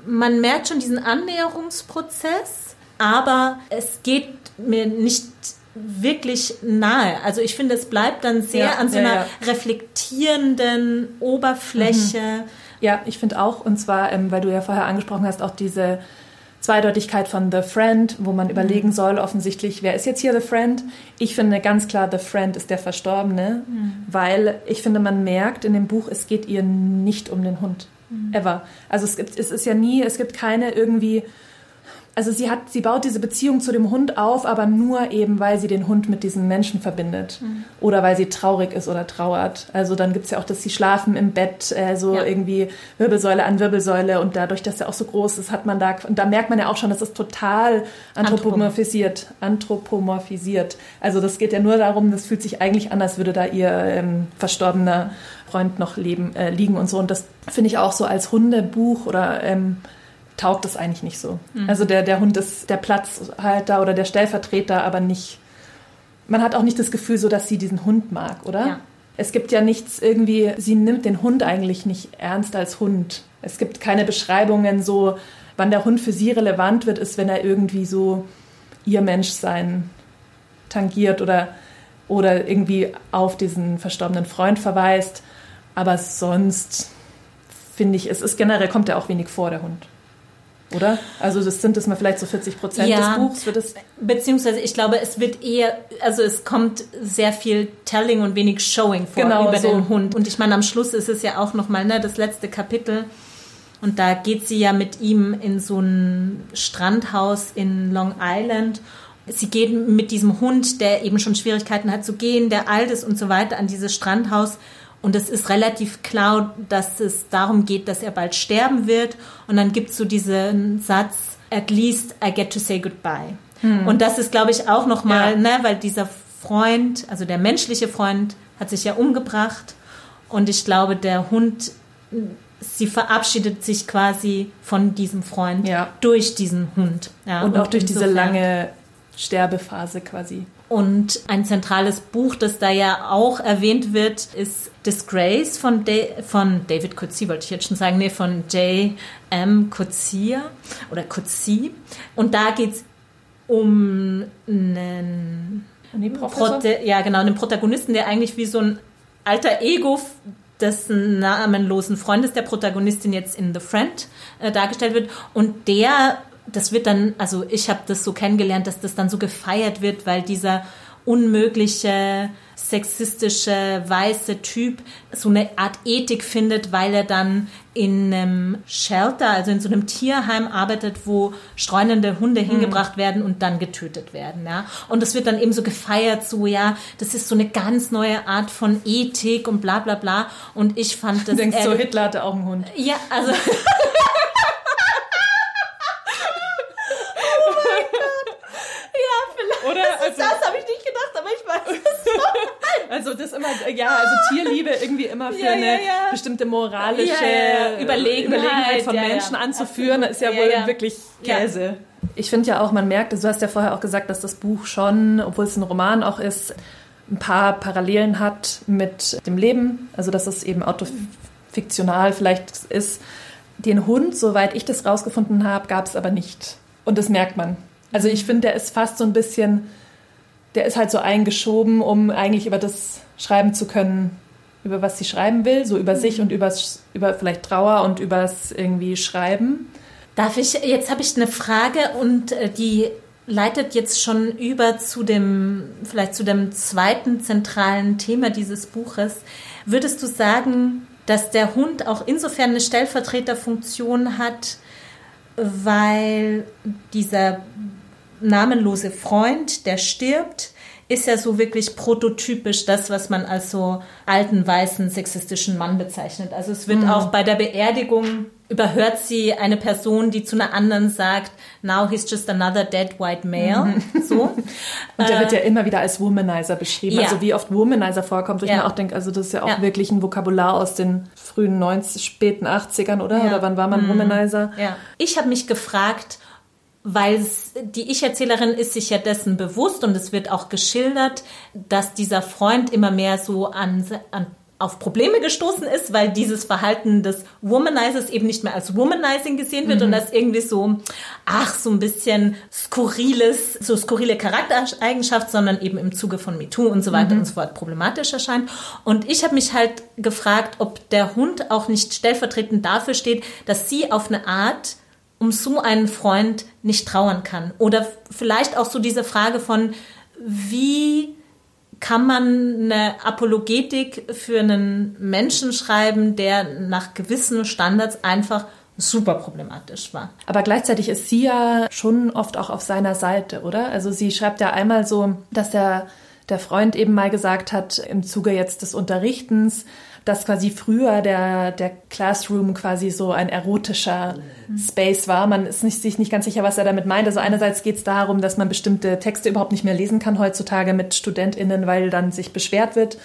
[0.07, 5.27] man merkt schon diesen Annäherungsprozess, aber es geht mir nicht
[5.75, 7.21] wirklich nahe.
[7.25, 9.47] Also ich finde, es bleibt dann sehr ja, an so einer ja, ja.
[9.47, 12.19] reflektierenden Oberfläche.
[12.19, 12.49] Mhm.
[12.81, 15.99] Ja, ich finde auch, und zwar, ähm, weil du ja vorher angesprochen hast, auch diese
[16.61, 18.93] Zweideutigkeit von The Friend, wo man überlegen mhm.
[18.93, 20.83] soll, offensichtlich, wer ist jetzt hier The Friend?
[21.19, 23.93] Ich finde ganz klar, The Friend ist der Verstorbene, mhm.
[24.09, 27.87] weil ich finde, man merkt in dem Buch, es geht ihr nicht um den Hund.
[28.11, 28.35] Mhm.
[28.35, 28.63] Ever.
[28.89, 31.23] Also es, gibt, es ist ja nie, es gibt keine irgendwie
[32.19, 35.61] also sie hat, sie baut diese Beziehung zu dem Hund auf, aber nur eben, weil
[35.61, 37.39] sie den Hund mit diesem Menschen verbindet.
[37.41, 37.63] Mhm.
[37.81, 39.69] Oder weil sie traurig ist oder trauert.
[39.73, 42.25] Also dann gibt es ja auch, dass sie schlafen im Bett, äh, so ja.
[42.25, 45.95] irgendwie Wirbelsäule an Wirbelsäule und dadurch, dass er auch so groß ist, hat man da,
[46.09, 47.85] und da merkt man ja auch schon, dass es total
[48.17, 50.77] anthropomorphisiert, anthropomorphisiert.
[51.01, 53.71] Also das geht ja nur darum, das fühlt sich eigentlich an, als würde da ihr
[53.71, 55.11] ähm, verstorbener
[55.49, 56.99] Freund noch leben, äh, liegen und so.
[56.99, 59.77] Und das finde ich auch so als Hundebuch oder ähm,
[60.39, 61.39] taugt es eigentlich nicht so.
[61.53, 61.69] Mhm.
[61.69, 65.39] Also der, der Hund ist der Platzhalter oder der Stellvertreter, aber nicht.
[66.29, 68.67] Man hat auch nicht das Gefühl, so dass sie diesen Hund mag, oder?
[68.67, 68.81] Ja.
[69.17, 73.23] Es gibt ja nichts irgendwie, sie nimmt den Hund eigentlich nicht ernst als Hund.
[73.43, 75.19] Es gibt keine Beschreibungen so,
[75.57, 78.25] wann der Hund für sie relevant wird, ist, wenn er irgendwie so
[78.85, 79.91] ihr Menschsein
[80.69, 81.49] tangiert oder,
[82.07, 85.25] oder irgendwie auf diesen verstorbenen Freund verweist.
[85.75, 86.91] Aber sonst
[87.75, 89.89] finde ich, es ist generell, kommt er auch wenig vor, der Hund
[90.75, 90.99] oder?
[91.19, 93.47] Also das sind das mal vielleicht so 40 Prozent ja, des Buchs.
[93.47, 98.35] Wird das beziehungsweise ich glaube, es wird eher, also es kommt sehr viel Telling und
[98.35, 99.71] wenig Showing vor genau, über so.
[99.71, 100.15] den Hund.
[100.15, 103.05] Und ich meine, am Schluss ist es ja auch nochmal ne, das letzte Kapitel.
[103.81, 108.81] Und da geht sie ja mit ihm in so ein Strandhaus in Long Island.
[109.27, 113.05] Sie geht mit diesem Hund, der eben schon Schwierigkeiten hat zu gehen, der alt ist
[113.05, 114.59] und so weiter, an dieses Strandhaus
[115.01, 119.17] und es ist relativ klar, dass es darum geht, dass er bald sterben wird.
[119.47, 123.37] Und dann gibt es so diesen Satz, at least I get to say goodbye.
[123.61, 123.87] Hm.
[123.87, 125.39] Und das ist, glaube ich, auch nochmal, ja.
[125.39, 126.09] ne, weil dieser
[126.41, 129.75] Freund, also der menschliche Freund, hat sich ja umgebracht.
[130.29, 131.71] Und ich glaube, der Hund,
[132.61, 135.89] sie verabschiedet sich quasi von diesem Freund ja.
[136.01, 137.11] durch diesen Hund.
[137.25, 138.71] Ja, und, und auch durch diese lange
[139.17, 140.45] Sterbephase quasi.
[140.69, 145.93] Und ein zentrales Buch, das da ja auch erwähnt wird, ist Disgrace von, da
[146.27, 148.93] von David Coetzee, wollte ich jetzt schon sagen, nee, von J.
[149.31, 149.71] M.
[149.71, 150.39] Coetzee
[150.91, 151.71] oder Coetzee.
[152.15, 152.85] Und da geht es
[153.47, 155.65] um einen,
[156.21, 158.79] Prote ja, genau, einen Protagonisten, der eigentlich wie so ein
[159.25, 159.99] alter Ego
[160.61, 164.07] des namenlosen Freundes der Protagonistin jetzt in The Friend
[164.41, 165.11] äh, dargestellt wird.
[165.33, 166.19] Und der
[166.53, 170.07] das wird dann, also ich habe das so kennengelernt, dass das dann so gefeiert wird,
[170.07, 170.65] weil dieser
[171.05, 174.83] unmögliche sexistische weiße Typ
[175.13, 179.87] so eine Art Ethik findet, weil er dann in einem Shelter, also in so einem
[179.87, 182.47] Tierheim arbeitet, wo streunende Hunde mhm.
[182.47, 184.45] hingebracht werden und dann getötet werden.
[184.45, 184.67] Ja?
[184.89, 188.27] Und das wird dann eben so gefeiert, so ja, das ist so eine ganz neue
[188.27, 190.27] Art von Ethik und bla bla bla.
[190.55, 191.27] Und ich fand das.
[191.27, 192.67] Du denkst so, Hitler hatte auch einen Hund.
[192.77, 193.33] Ja, also.
[200.09, 201.38] also, das habe ich nicht gedacht, aber ich weiß es.
[202.91, 207.13] also das immer, ja, also Tierliebe irgendwie immer für ja, eine ja, bestimmte moralische
[207.81, 211.77] Überlegenheit, Überlegenheit, von Menschen anzuführen, ist ja wohl wirklich Käse.
[212.15, 214.67] Ich finde ja auch, man merkt, du hast ja vorher auch gesagt, dass das Buch
[214.67, 216.55] schon, obwohl es ein Roman auch ist,
[217.11, 223.01] ein paar Parallelen hat mit dem Leben, also dass es eben autofiktional vielleicht ist.
[223.59, 226.57] Den Hund, soweit ich das rausgefunden habe, gab es aber nicht.
[226.85, 227.57] Und das merkt man.
[227.93, 229.69] Also ich finde, der ist fast so ein bisschen
[230.59, 234.17] der ist halt so eingeschoben, um eigentlich über das schreiben zu können,
[234.65, 238.51] über was sie schreiben will, so über sich und übers, über vielleicht Trauer und übers
[238.51, 239.73] irgendwie Schreiben.
[240.17, 242.89] Darf ich, jetzt habe ich eine Frage und äh, die
[243.29, 249.19] leitet jetzt schon über zu dem, vielleicht zu dem zweiten zentralen Thema dieses Buches.
[249.65, 254.57] Würdest du sagen, dass der Hund auch insofern eine Stellvertreterfunktion hat,
[255.37, 256.49] weil
[256.93, 257.43] dieser
[258.21, 260.53] namenlose Freund, der stirbt,
[260.89, 266.33] ist ja so wirklich prototypisch das, was man als so alten, weißen, sexistischen Mann bezeichnet.
[266.33, 266.89] Also es wird mhm.
[266.89, 272.11] auch bei der Beerdigung überhört sie eine Person, die zu einer anderen sagt, now he's
[272.11, 273.75] just another dead white male.
[273.93, 274.03] Mhm.
[274.03, 274.23] So.
[274.97, 276.97] Und der äh, wird ja immer wieder als Womanizer beschrieben.
[276.97, 277.03] Ja.
[277.03, 278.59] Also wie oft Womanizer vorkommt, wo ich ja.
[278.59, 279.61] mir auch denke, also das ist ja auch ja.
[279.61, 283.23] wirklich ein Vokabular aus den frühen 90, späten 80ern, oder?
[283.23, 283.91] Oder wann war man mhm.
[283.91, 284.53] Womanizer?
[284.57, 284.77] Ja.
[284.97, 286.19] Ich habe mich gefragt,
[286.85, 287.25] weil
[287.63, 292.73] die Ich-Erzählerin ist sich ja dessen bewusst und es wird auch geschildert, dass dieser Freund
[292.73, 294.27] immer mehr so an, an
[294.61, 299.69] auf Probleme gestoßen ist, weil dieses Verhalten des Womanizers eben nicht mehr als Womanizing gesehen
[299.69, 299.87] wird mhm.
[299.87, 300.79] und das irgendwie so,
[301.27, 306.83] ach, so ein bisschen skurriles, so skurrile Charaktereigenschaft, sondern eben im Zuge von MeToo und
[306.83, 307.21] so weiter mhm.
[307.21, 308.51] und so fort problematisch erscheint.
[308.83, 313.69] Und ich habe mich halt gefragt, ob der Hund auch nicht stellvertretend dafür steht, dass
[313.69, 314.77] sie auf eine Art
[315.19, 317.53] um so einen Freund nicht trauern kann.
[317.59, 319.75] Oder vielleicht auch so diese Frage von,
[320.25, 321.15] wie
[321.81, 329.93] kann man eine Apologetik für einen Menschen schreiben, der nach gewissen Standards einfach super problematisch
[329.93, 330.11] war.
[330.27, 333.69] Aber gleichzeitig ist sie ja schon oft auch auf seiner Seite, oder?
[333.71, 335.89] Also sie schreibt ja einmal so, dass der,
[336.29, 339.65] der Freund eben mal gesagt hat, im Zuge jetzt des Unterrichtens,
[340.09, 344.15] dass quasi früher der, der Classroom quasi so ein erotischer
[344.57, 345.27] Space war.
[345.27, 347.07] Man ist nicht, sich nicht ganz sicher, was er damit meint.
[347.07, 350.73] Also einerseits geht es darum, dass man bestimmte Texte überhaupt nicht mehr lesen kann heutzutage
[350.73, 352.97] mit StudentInnen, weil dann sich beschwert wird.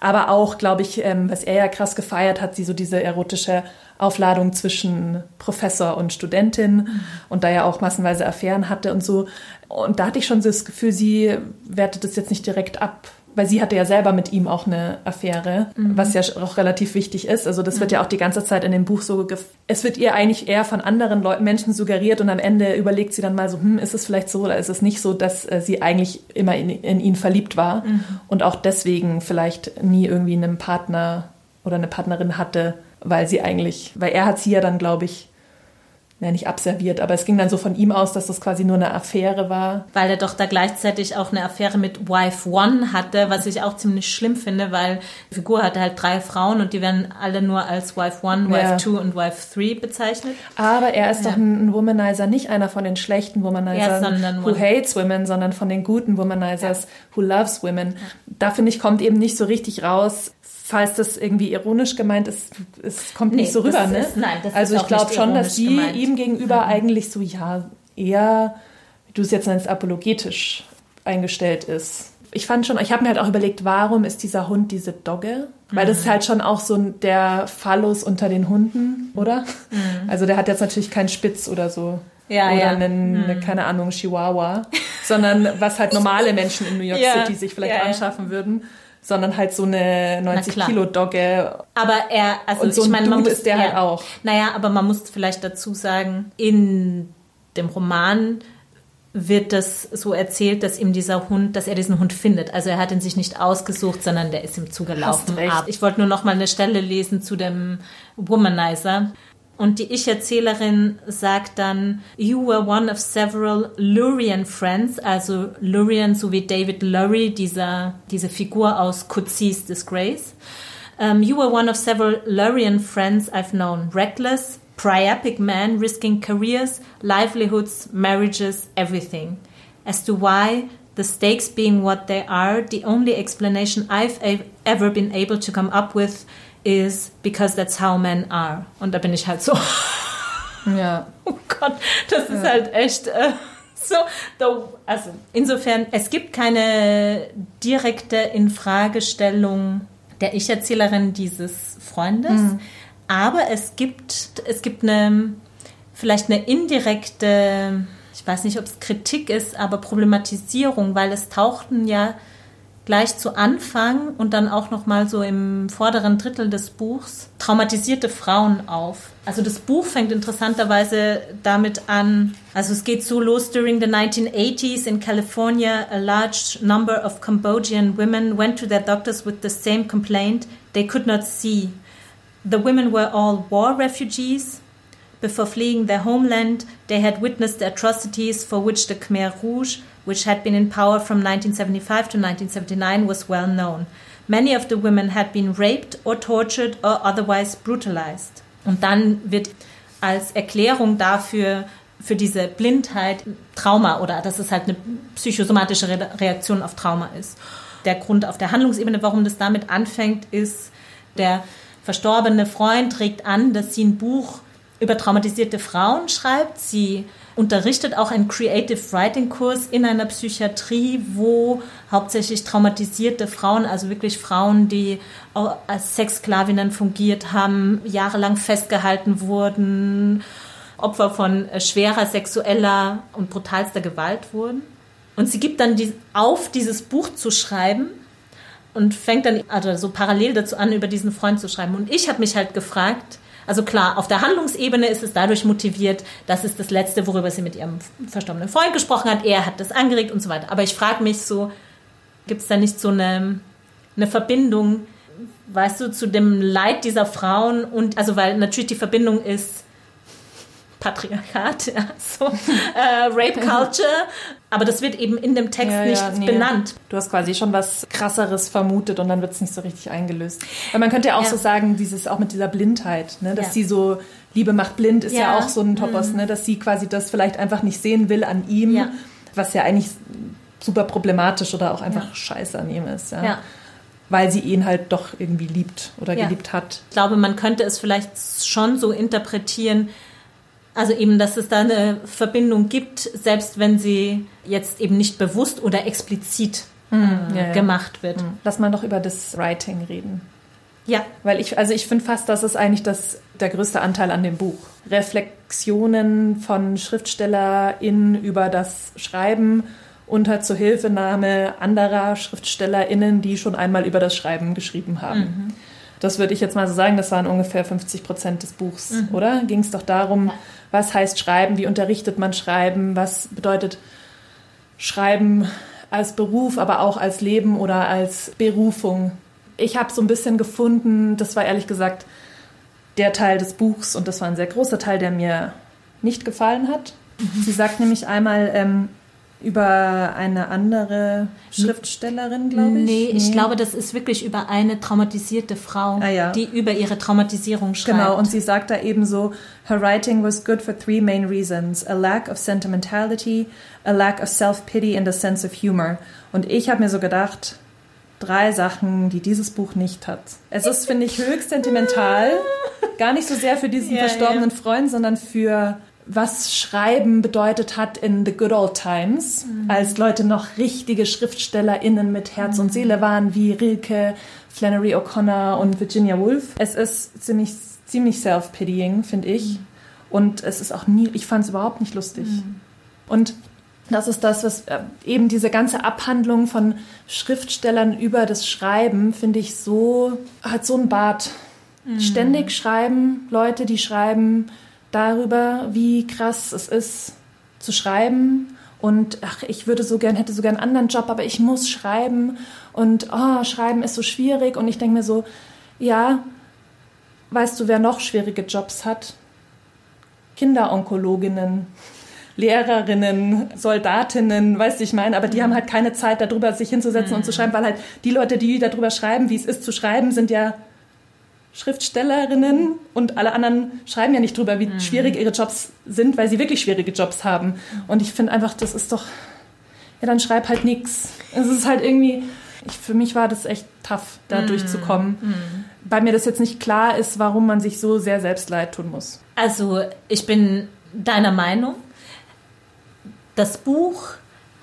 [0.00, 3.62] Aber auch, glaube ich, ähm, was er ja krass gefeiert hat, sie so diese erotische
[3.98, 7.00] Aufladung zwischen Professor und Studentin mhm.
[7.28, 9.28] und da ja auch massenweise Affären hatte und so.
[9.68, 13.08] Und da hatte ich schon so das Gefühl, sie wertet das jetzt nicht direkt ab
[13.38, 15.96] weil sie hatte ja selber mit ihm auch eine Affäre, mhm.
[15.96, 17.46] was ja auch relativ wichtig ist.
[17.46, 17.80] Also das mhm.
[17.80, 19.26] wird ja auch die ganze Zeit in dem Buch so,
[19.68, 23.22] es wird ihr eigentlich eher von anderen Leuten, Menschen suggeriert und am Ende überlegt sie
[23.22, 25.60] dann mal so, hm, ist es vielleicht so oder ist es nicht so, dass äh,
[25.60, 28.04] sie eigentlich immer in, in ihn verliebt war mhm.
[28.26, 31.28] und auch deswegen vielleicht nie irgendwie einen Partner
[31.64, 35.28] oder eine Partnerin hatte, weil sie eigentlich, weil er hat sie ja dann, glaube ich,
[36.20, 38.74] ja, nicht abserviert, aber es ging dann so von ihm aus, dass das quasi nur
[38.74, 39.84] eine Affäre war.
[39.92, 43.76] Weil er doch da gleichzeitig auch eine Affäre mit Wife One hatte, was ich auch
[43.76, 44.98] ziemlich schlimm finde, weil
[45.30, 48.62] die Figur hatte halt drei Frauen und die werden alle nur als Wife One, Wife
[48.62, 48.76] ja.
[48.78, 50.34] Two und Wife Three bezeichnet.
[50.56, 51.30] Aber er ist ja.
[51.30, 55.68] doch ein Womanizer, nicht einer von den schlechten Womanizers, ja, who hates women, sondern von
[55.68, 57.94] den guten Womanizers, who loves women.
[58.26, 60.32] Da finde ich, kommt eben nicht so richtig raus,
[60.68, 62.52] falls das irgendwie ironisch gemeint ist,
[62.82, 64.00] es kommt nee, nicht so rüber, ne?
[64.00, 65.96] Ist, nein, das also ist ich glaube schon, dass sie gemeint.
[65.96, 66.68] ihm gegenüber mhm.
[66.68, 68.54] eigentlich so, ja, eher,
[69.06, 70.64] wie du es jetzt nennst, apologetisch
[71.06, 72.12] eingestellt ist.
[72.32, 75.48] Ich fand schon, ich habe mir halt auch überlegt, warum ist dieser Hund diese Dogge?
[75.70, 75.88] Weil mhm.
[75.88, 79.46] das ist halt schon auch so der Phallus unter den Hunden, oder?
[79.70, 80.10] Mhm.
[80.10, 81.98] Also der hat jetzt natürlich keinen Spitz oder so.
[82.28, 82.68] Ja, oder ja.
[82.68, 83.40] einen, mhm.
[83.40, 84.66] keine Ahnung, Chihuahua,
[85.02, 87.24] sondern was halt normale Menschen in New York ja.
[87.24, 88.64] City sich vielleicht anschaffen würden
[89.08, 91.64] sondern halt so eine 90 Kilo Dogge.
[91.74, 94.04] Aber er, also und so ich meine, man muss ist der halt auch.
[94.22, 97.08] Naja, aber man muss vielleicht dazu sagen, in
[97.56, 98.40] dem Roman
[99.14, 102.52] wird das so erzählt, dass ihm dieser Hund, dass er diesen Hund findet.
[102.52, 105.38] Also er hat ihn sich nicht ausgesucht, sondern der ist ihm zugelaufen.
[105.68, 107.78] Ich wollte nur noch mal eine Stelle lesen zu dem
[108.16, 109.12] Womanizer.
[109.58, 116.46] Und die Ich-Erzählerin sagt dann, You were one of several Lurian friends, also Lurian sowie
[116.46, 120.34] David Lurie, dieser, diese Figur aus Coetzee Disgrace.
[121.00, 123.90] Um, you were one of several Lurian friends I've known.
[123.92, 129.38] Reckless, priapic men risking careers, livelihoods, marriages, everything.
[129.84, 134.20] As to why, the stakes being what they are, the only explanation I've
[134.64, 136.24] ever been able to come up with
[136.64, 138.66] is because that's how men are.
[138.80, 139.52] Und da bin ich halt so.
[140.66, 141.06] ja.
[141.24, 141.74] Oh Gott,
[142.10, 142.50] das ist ja.
[142.50, 143.06] halt echt.
[143.06, 143.32] Äh,
[143.74, 147.28] so, also insofern, es gibt keine
[147.64, 149.82] direkte Infragestellung
[150.20, 152.60] der Ich-Erzählerin dieses Freundes, mhm.
[153.06, 155.32] aber es gibt, es gibt eine,
[155.94, 161.86] vielleicht eine indirekte, ich weiß nicht, ob es Kritik ist, aber Problematisierung, weil es tauchten
[161.86, 162.14] ja
[162.88, 168.08] gleich zu Anfang und dann auch noch mal so im vorderen Drittel des Buchs traumatisierte
[168.08, 169.10] Frauen auf.
[169.26, 174.86] Also das Buch fängt interessanterweise damit an, also es geht so los during the 1980s
[174.86, 179.86] in California a large number of Cambodian women went to their doctors with the same
[179.86, 181.68] complaint they could not see.
[182.42, 184.62] The women were all war refugees.
[185.20, 189.78] Before fleeing their homeland, they had witnessed the atrocities for which the Khmer Rouge
[190.08, 193.86] which had been in power from 1975 to 1979, was well known.
[194.26, 198.42] Many of the women had been raped or tortured or otherwise brutalized.
[198.64, 199.50] Und dann wird
[200.00, 201.66] als Erklärung dafür,
[202.00, 204.76] für diese Blindheit Trauma oder dass es halt eine
[205.14, 205.88] psychosomatische
[206.20, 207.36] Reaktion auf Trauma ist.
[207.84, 210.70] Der Grund auf der Handlungsebene, warum das damit anfängt, ist,
[211.16, 211.42] der
[211.82, 214.40] verstorbene Freund trägt an, dass sie ein Buch
[214.80, 216.58] über traumatisierte Frauen schreibt.
[216.58, 217.04] Sie
[217.36, 224.18] unterrichtet auch einen Creative Writing Kurs in einer Psychiatrie, wo hauptsächlich traumatisierte Frauen, also wirklich
[224.18, 225.00] Frauen, die
[225.66, 230.24] als Sexsklavinnen fungiert haben, jahrelang festgehalten wurden,
[230.76, 234.62] Opfer von schwerer sexueller und brutalster Gewalt wurden.
[235.16, 237.90] Und sie gibt dann die, auf, dieses Buch zu schreiben,
[238.74, 241.74] und fängt dann also so parallel dazu an, über diesen Freund zu schreiben.
[241.74, 246.04] Und ich habe mich halt gefragt, also klar, auf der Handlungsebene ist es dadurch motiviert,
[246.26, 249.24] das ist das Letzte, worüber sie mit ihrem verstorbenen Freund gesprochen hat.
[249.24, 250.52] Er hat das angeregt und so weiter.
[250.52, 251.50] Aber ich frage mich so,
[252.26, 253.40] gibt es da nicht so eine,
[253.96, 254.86] eine Verbindung,
[255.46, 259.64] weißt du, zu dem Leid dieser Frauen und also weil natürlich die Verbindung ist
[260.80, 263.88] Patriarchat, ja, so äh, Rape Culture,
[264.50, 266.26] aber das wird eben in dem Text ja, nicht ja, nee.
[266.26, 266.74] benannt.
[266.88, 270.42] Du hast quasi schon was krasseres vermutet und dann wird es nicht so richtig eingelöst.
[270.72, 273.64] Weil man könnte ja auch so sagen, dieses auch mit dieser Blindheit, ne, dass sie
[273.64, 273.98] so
[274.34, 276.16] Liebe macht blind ist ja, auch so ein Topos, mhm.
[276.16, 278.88] ne, dass sie quasi das vielleicht einfach nicht sehen will an ihm,
[279.34, 279.88] was ja eigentlich
[280.60, 283.12] super problematisch oder auch einfach scheiße an ihm ist.
[283.12, 283.38] ja
[284.10, 286.24] weil sie ihn halt doch irgendwie liebt oder ja.
[286.24, 286.80] geliebt hat.
[286.88, 288.10] Ich glaube, man könnte es vielleicht
[288.44, 289.90] schon so interpretieren,
[290.78, 295.60] also eben, dass es da eine Verbindung gibt, selbst wenn sie jetzt eben nicht bewusst
[295.60, 298.22] oder explizit mhm, äh, ja, gemacht wird.
[298.22, 298.38] Mhm.
[298.44, 300.20] Lass mal doch über das Writing reden.
[300.86, 301.04] Ja.
[301.24, 304.36] Weil ich, also ich finde fast, das ist eigentlich das, der größte Anteil an dem
[304.36, 304.58] Buch.
[304.88, 309.64] Reflexionen von SchriftstellerInnen über das Schreiben
[310.06, 315.20] unter Zuhilfenahme anderer SchriftstellerInnen, die schon einmal über das Schreiben geschrieben haben.
[315.20, 315.54] Mhm.
[316.00, 319.08] Das würde ich jetzt mal so sagen, das waren ungefähr 50 Prozent des Buchs, mhm.
[319.12, 319.42] oder?
[319.46, 320.34] Ging es doch darum, ja.
[320.70, 323.78] Was heißt Schreiben, wie unterrichtet man Schreiben, was bedeutet
[324.76, 325.48] Schreiben
[325.90, 329.12] als Beruf, aber auch als Leben oder als Berufung.
[329.56, 332.04] Ich habe so ein bisschen gefunden, das war ehrlich gesagt
[332.98, 335.52] der Teil des Buchs und das war ein sehr großer Teil, der mir
[336.02, 336.94] nicht gefallen hat.
[337.18, 337.42] Mhm.
[337.42, 338.88] Sie sagt nämlich einmal, ähm,
[339.40, 342.84] über eine andere Schriftstellerin, glaube ich.
[342.84, 346.32] Nee, ich glaube, das ist wirklich über eine traumatisierte Frau, ah, ja.
[346.32, 347.98] die über ihre Traumatisierung schreibt.
[347.98, 349.32] Genau, und sie sagt da eben so,
[349.68, 351.86] her writing was good for three main reasons.
[351.86, 353.46] A lack of sentimentality,
[353.84, 355.98] a lack of self-pity and a sense of humor.
[356.32, 357.58] Und ich habe mir so gedacht,
[358.18, 360.20] drei Sachen, die dieses Buch nicht hat.
[360.50, 362.32] Es ist, finde ich, höchst sentimental.
[362.98, 364.56] Gar nicht so sehr für diesen ja, verstorbenen ja.
[364.56, 369.70] Freund, sondern für was Schreiben bedeutet hat in the good old times, mhm.
[369.70, 372.62] als Leute noch richtige SchriftstellerInnen mit Herz mhm.
[372.62, 374.14] und Seele waren, wie Rilke,
[374.48, 376.54] Flannery O'Connor und Virginia Woolf.
[376.58, 377.52] Es ist ziemlich,
[377.86, 379.58] ziemlich self-pitying, finde ich.
[379.58, 379.66] Mhm.
[380.10, 382.26] Und es ist auch nie, ich fand es überhaupt nicht lustig.
[382.26, 382.60] Mhm.
[383.06, 383.34] Und
[383.90, 386.74] das ist das, was äh, eben diese ganze Abhandlung von
[387.06, 391.30] Schriftstellern über das Schreiben, finde ich so, hat so ein Bart.
[391.84, 392.00] Mhm.
[392.00, 394.46] Ständig schreiben, Leute, die schreiben,
[394.90, 397.12] darüber, wie krass es ist
[397.58, 401.24] zu schreiben und ach, ich würde so gern, hätte so gern einen anderen Job, aber
[401.24, 402.38] ich muss schreiben
[402.72, 405.24] und oh, schreiben ist so schwierig und ich denke mir so,
[405.78, 406.22] ja,
[407.30, 409.14] weißt du, wer noch schwierige Jobs hat?
[410.36, 411.66] Kinderonkologinnen.
[412.36, 417.10] Lehrerinnen, Soldatinnen, weißt du, ich meine, aber die haben halt keine Zeit darüber, sich hinzusetzen
[417.10, 417.16] mhm.
[417.16, 417.34] und zu mhm.
[417.34, 420.54] schreiben, weil halt die Leute, die darüber schreiben, wie es ist zu schreiben, sind ja
[421.58, 424.78] Schriftstellerinnen und alle anderen schreiben ja nicht drüber, wie mhm.
[424.78, 427.54] schwierig ihre Jobs sind, weil sie wirklich schwierige Jobs haben.
[427.88, 429.04] Und ich finde einfach, das ist doch,
[430.00, 431.08] ja, dann schreib halt nichts.
[431.34, 432.22] Es ist halt irgendwie,
[432.64, 434.46] ich, für mich war das echt tough, da mhm.
[434.46, 435.18] durchzukommen.
[435.20, 435.64] Mhm.
[435.82, 438.92] Weil mir das jetzt nicht klar ist, warum man sich so sehr selbst leid tun
[438.92, 439.20] muss.
[439.34, 441.74] Also, ich bin deiner Meinung.
[443.34, 444.10] Das Buch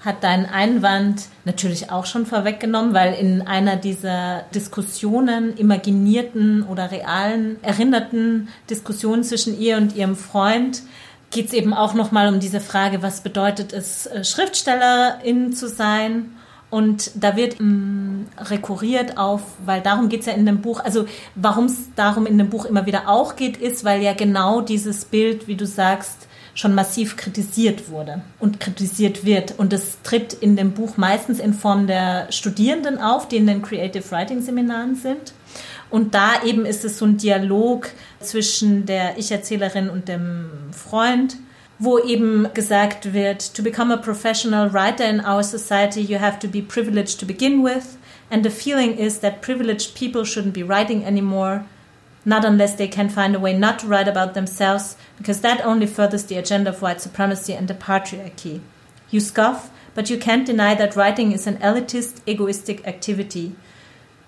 [0.06, 7.58] hat deinen Einwand natürlich auch schon vorweggenommen, weil in einer dieser Diskussionen, imaginierten oder realen,
[7.64, 10.84] erinnerten Diskussionen zwischen ihr und ihrem Freund,
[11.32, 16.32] geht es eben auch nochmal um diese Frage, was bedeutet es, äh, Schriftstellerin zu sein?
[16.70, 20.80] Und da wird mh, mm, rekurriert auf, weil darum geht es ja in dem Buch,
[20.80, 24.62] also warum es darum in dem Buch immer wieder auch geht, ist, weil ja genau
[24.62, 29.54] dieses Bild, wie du sagst, schon massiv kritisiert wurde und kritisiert wird.
[29.60, 33.62] Und es tritt in dem Buch meistens in Form der Studierenden auf, die in den
[33.62, 35.34] Creative Writing Seminaren sind.
[35.90, 37.90] Und da eben ist es so ein Dialog
[38.22, 41.38] zwischen der Ich-Erzählerin und dem Freund,
[41.78, 46.48] wo eben gesagt wird, to become a professional writer in our society, you have to
[46.48, 47.98] be privileged to begin with.
[48.30, 51.66] And the feeling is that privileged people shouldn't be writing anymore
[52.26, 55.86] not unless they can find a way not to write about themselves, because that only
[55.86, 58.62] furthers the agenda of white supremacy and the patriarchy.
[59.12, 63.56] You scoff, but you can't deny that writing is an elitist, egoistic activity.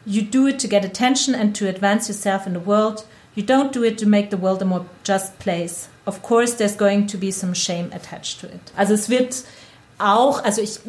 [0.06, 3.06] You do it to get attention and to advance yourself in the world.
[3.36, 5.90] You don't do it to make the world a more just place.
[6.06, 8.72] Of course, there's going to be some shame attached to it.
[8.78, 9.44] Also es wird
[10.00, 10.80] auch, also ich,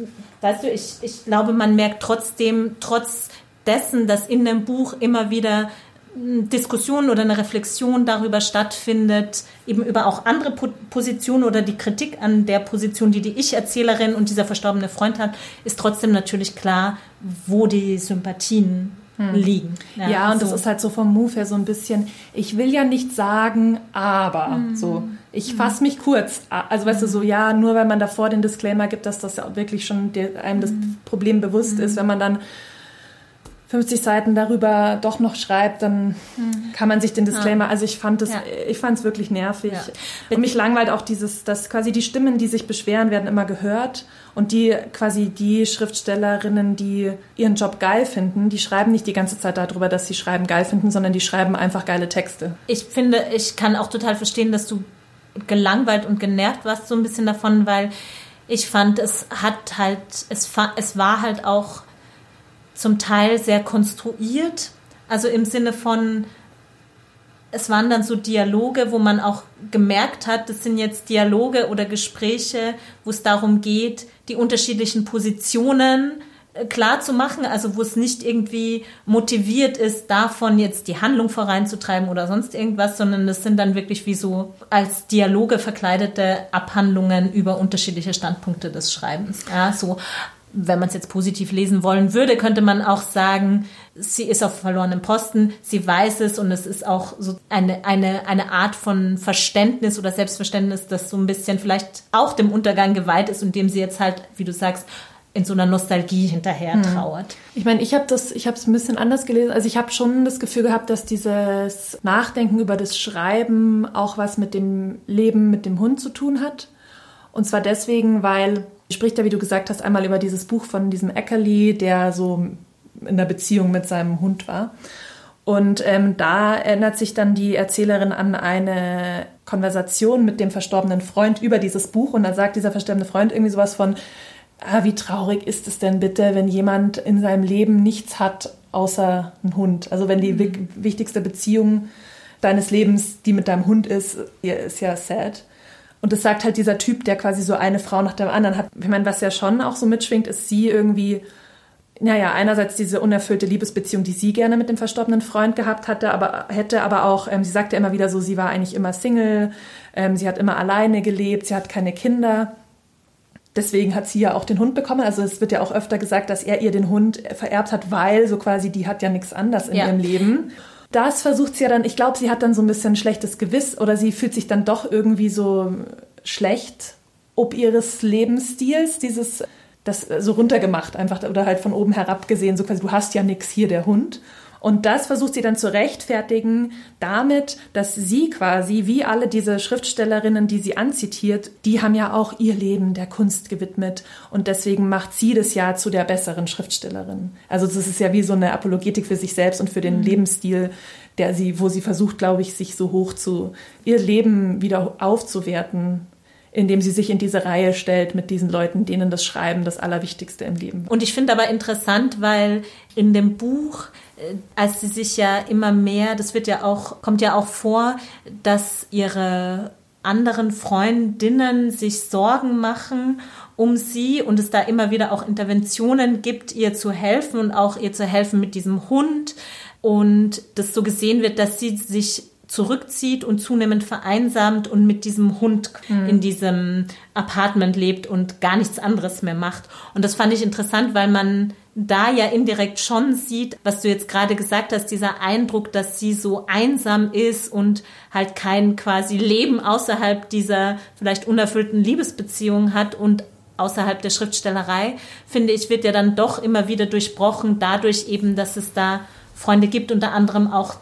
[0.41, 3.29] weißt du, ich, ich glaube, man merkt trotzdem, trotz
[3.65, 5.71] dessen, dass in dem Buch immer wieder
[6.15, 10.51] Diskussion oder eine Reflexion darüber stattfindet, eben über auch andere
[10.89, 15.31] Positionen oder die Kritik an der Position, die die Ich-Erzählerin und dieser verstorbene Freund hat,
[15.63, 16.97] ist trotzdem natürlich klar,
[17.45, 19.35] wo die Sympathien hm.
[19.35, 19.75] liegen.
[19.95, 20.45] Ja, ja und so.
[20.45, 23.79] das ist halt so vom Move her so ein bisschen, ich will ja nicht sagen,
[23.93, 24.75] aber hm.
[24.75, 25.03] so.
[25.31, 25.57] Ich hm.
[25.57, 26.41] fasse mich kurz.
[26.49, 29.55] Also weißt du, so ja, nur weil man davor den Disclaimer gibt, dass das ja
[29.55, 30.97] wirklich schon einem das hm.
[31.05, 31.85] Problem bewusst hm.
[31.85, 32.39] ist, wenn man dann
[33.69, 36.73] 50 Seiten darüber doch noch schreibt, dann mhm.
[36.73, 37.69] kann man sich den Disclaimer, ja.
[37.69, 38.41] also ich fand es, ja.
[38.67, 39.73] ich fand es wirklich nervig.
[39.73, 40.35] Ja.
[40.35, 44.05] Und mich langweilt auch dieses, dass quasi die Stimmen, die sich beschweren, werden immer gehört
[44.33, 49.39] und die quasi die Schriftstellerinnen, die ihren Job geil finden, die schreiben nicht die ganze
[49.39, 52.55] Zeit darüber, dass sie schreiben geil finden, sondern die schreiben einfach geile Texte.
[52.65, 54.83] Ich finde, ich kann auch total verstehen, dass du
[55.45, 57.91] gelangweilt und genervt warst so ein bisschen davon, weil
[58.47, 59.99] ich fand, es hat halt,
[60.29, 61.83] es, es war halt auch
[62.79, 64.71] zum Teil sehr konstruiert.
[65.09, 66.23] Also im Sinne von,
[67.51, 71.83] es waren dann so Dialoge, wo man auch gemerkt hat, das sind jetzt Dialoge oder
[71.83, 76.21] Gespräche, wo es darum geht, die unterschiedlichen Positionen
[76.53, 81.27] äh, klar zu machen, also wo es nicht irgendwie motiviert ist, davon jetzt die Handlung
[81.27, 87.33] voranzutreiben oder sonst irgendwas, sondern es sind dann wirklich wie so als Dialoge verkleidete Abhandlungen
[87.33, 89.43] über unterschiedliche Standpunkte des Schreibens.
[89.51, 89.97] Ja, so
[90.51, 94.59] wenn man es jetzt positiv lesen wollen würde, könnte man auch sagen, sie ist auf
[94.59, 99.17] verlorenem Posten, sie weiß es und es ist auch so eine, eine, eine Art von
[99.17, 103.69] Verständnis oder Selbstverständnis, das so ein bisschen vielleicht auch dem Untergang geweiht ist und dem
[103.69, 104.87] sie jetzt halt, wie du sagst,
[105.33, 106.81] in so einer Nostalgie hinterher hm.
[106.81, 107.35] trauert.
[107.53, 109.51] Ich meine, ich habe das, ich habe es ein bisschen anders gelesen.
[109.51, 114.39] Also ich habe schon das Gefühl gehabt, dass dieses Nachdenken über das Schreiben auch was
[114.39, 116.69] mit dem Leben mit dem Hund zu tun hat.
[117.31, 120.89] Und zwar deswegen, weil spricht ja, wie du gesagt hast, einmal über dieses Buch von
[120.89, 122.47] diesem Eckerli, der so
[123.05, 124.71] in der Beziehung mit seinem Hund war.
[125.45, 131.41] Und ähm, da erinnert sich dann die Erzählerin an eine Konversation mit dem verstorbenen Freund
[131.41, 132.13] über dieses Buch.
[132.13, 133.95] Und dann sagt dieser verstorbene Freund irgendwie sowas von,
[134.59, 139.33] ah, wie traurig ist es denn bitte, wenn jemand in seinem Leben nichts hat außer
[139.43, 139.91] ein Hund.
[139.91, 140.69] Also wenn die mhm.
[140.75, 141.89] wichtigste Beziehung
[142.41, 145.45] deines Lebens, die mit deinem Hund ist, ist ja sad.
[146.01, 148.69] Und das sagt halt dieser Typ, der quasi so eine Frau nach der anderen hat.
[148.79, 151.21] Ich meine, was ja schon auch so mitschwingt, ist sie irgendwie,
[151.99, 156.45] naja, einerseits diese unerfüllte Liebesbeziehung, die sie gerne mit dem verstorbenen Freund gehabt hatte, aber
[156.47, 159.51] hätte, aber auch, ähm, sie sagte immer wieder so, sie war eigentlich immer Single,
[159.93, 162.55] ähm, sie hat immer alleine gelebt, sie hat keine Kinder.
[163.55, 165.01] Deswegen hat sie ja auch den Hund bekommen.
[165.01, 168.27] Also es wird ja auch öfter gesagt, dass er ihr den Hund vererbt hat, weil
[168.27, 169.87] so quasi die hat ja nichts anderes in ja.
[169.87, 170.51] ihrem Leben
[170.91, 173.77] das versucht sie ja dann, ich glaube, sie hat dann so ein bisschen schlechtes Gewiss
[173.77, 175.73] oder sie fühlt sich dann doch irgendwie so
[176.23, 176.95] schlecht
[177.39, 179.43] ob ihres Lebensstils, dieses
[179.85, 183.23] das so runtergemacht einfach oder halt von oben herab gesehen, so quasi du hast ja
[183.23, 184.21] nichts hier der Hund
[184.59, 190.47] und das versucht sie dann zu rechtfertigen damit, dass sie quasi, wie alle diese Schriftstellerinnen,
[190.47, 194.03] die sie anzitiert, die haben ja auch ihr Leben der Kunst gewidmet.
[194.31, 197.31] Und deswegen macht sie das ja zu der besseren Schriftstellerin.
[197.47, 200.03] Also das ist ja wie so eine Apologetik für sich selbst und für den mhm.
[200.03, 200.71] Lebensstil,
[201.17, 203.53] der sie, wo sie versucht, glaube ich, sich so hoch zu,
[203.85, 206.07] ihr Leben wieder aufzuwerten
[206.51, 210.45] indem sie sich in diese Reihe stellt mit diesen Leuten, denen das Schreiben das Allerwichtigste
[210.45, 210.91] im Leben war.
[210.91, 212.63] Und ich finde aber interessant, weil
[212.95, 213.87] in dem Buch,
[214.55, 217.97] als sie sich ja immer mehr, das wird ja auch, kommt ja auch vor,
[218.43, 223.21] dass ihre anderen Freundinnen sich Sorgen machen
[223.59, 227.75] um sie und es da immer wieder auch Interventionen gibt, ihr zu helfen und auch
[227.75, 229.35] ihr zu helfen mit diesem Hund
[229.81, 235.41] und das so gesehen wird, dass sie sich zurückzieht und zunehmend vereinsamt und mit diesem
[235.41, 236.07] Hund mhm.
[236.07, 239.63] in diesem Apartment lebt und gar nichts anderes mehr macht.
[239.93, 241.51] Und das fand ich interessant, weil man
[241.87, 246.13] da ja indirekt schon sieht, was du jetzt gerade gesagt hast, dieser Eindruck, dass sie
[246.13, 253.23] so einsam ist und halt kein quasi Leben außerhalb dieser vielleicht unerfüllten Liebesbeziehung hat und
[253.55, 258.57] außerhalb der Schriftstellerei, finde ich, wird ja dann doch immer wieder durchbrochen, dadurch eben, dass
[258.57, 259.01] es da
[259.33, 260.75] Freunde gibt, unter anderem auch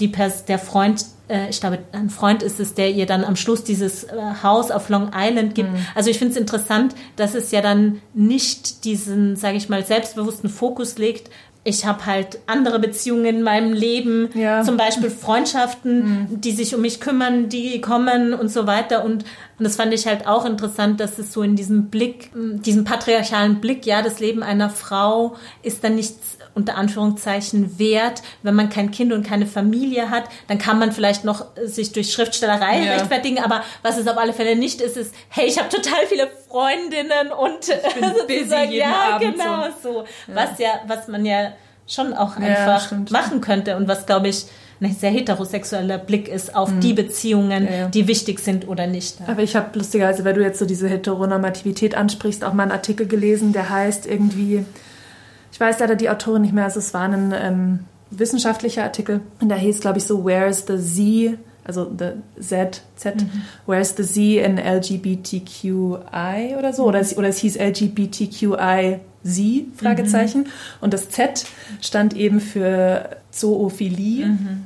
[0.00, 3.36] die Pers der Freund, äh, ich glaube, ein Freund ist es, der ihr dann am
[3.36, 4.10] Schluss dieses äh,
[4.42, 5.72] Haus auf Long Island gibt.
[5.72, 5.86] Mhm.
[5.94, 10.50] Also ich finde es interessant, dass es ja dann nicht diesen, sage ich mal, selbstbewussten
[10.50, 11.30] Fokus legt,
[11.64, 14.64] ich habe halt andere Beziehungen in meinem Leben, ja.
[14.64, 16.40] zum Beispiel Freundschaften, mhm.
[16.40, 19.04] die sich um mich kümmern, die kommen und so weiter.
[19.04, 19.24] Und,
[19.62, 23.60] und das fand ich halt auch interessant, dass es so in diesem Blick, diesem patriarchalen
[23.60, 28.90] Blick, ja, das Leben einer Frau ist dann nichts unter Anführungszeichen wert, wenn man kein
[28.90, 32.94] Kind und keine Familie hat, dann kann man vielleicht noch sich durch Schriftstellerei ja.
[32.94, 36.28] rechtfertigen, aber was es auf alle Fälle nicht ist, ist, hey, ich habe total viele
[36.48, 40.04] Freundinnen und ich bin busy jeden ja, Abend genau so, so.
[40.26, 40.34] Ja.
[40.34, 41.52] was ja, was man ja
[41.86, 44.46] schon auch einfach machen könnte und was glaube ich
[44.80, 46.80] ein sehr heterosexueller Blick ist auf mhm.
[46.80, 47.88] die Beziehungen, ja, ja.
[47.88, 49.16] die wichtig sind oder nicht.
[49.26, 53.06] Aber ich habe lustigerweise, weil du jetzt so diese Heteronormativität ansprichst, auch mal einen Artikel
[53.06, 54.64] gelesen, der heißt irgendwie,
[55.52, 59.48] ich weiß leider die Autorin nicht mehr, also es war ein ähm, wissenschaftlicher Artikel und
[59.48, 61.38] da hieß, glaube ich, so, Where's the Z?
[61.64, 63.42] Also the Z, Z, mhm.
[63.66, 66.84] Where's the Z in LGBTQI oder so?
[66.84, 70.42] Oder es, oder es hieß LGBTQI Z, Fragezeichen.
[70.42, 70.46] Mhm.
[70.80, 71.44] Und das Z
[71.80, 74.26] stand eben für Zoophilie.
[74.26, 74.64] Mhm.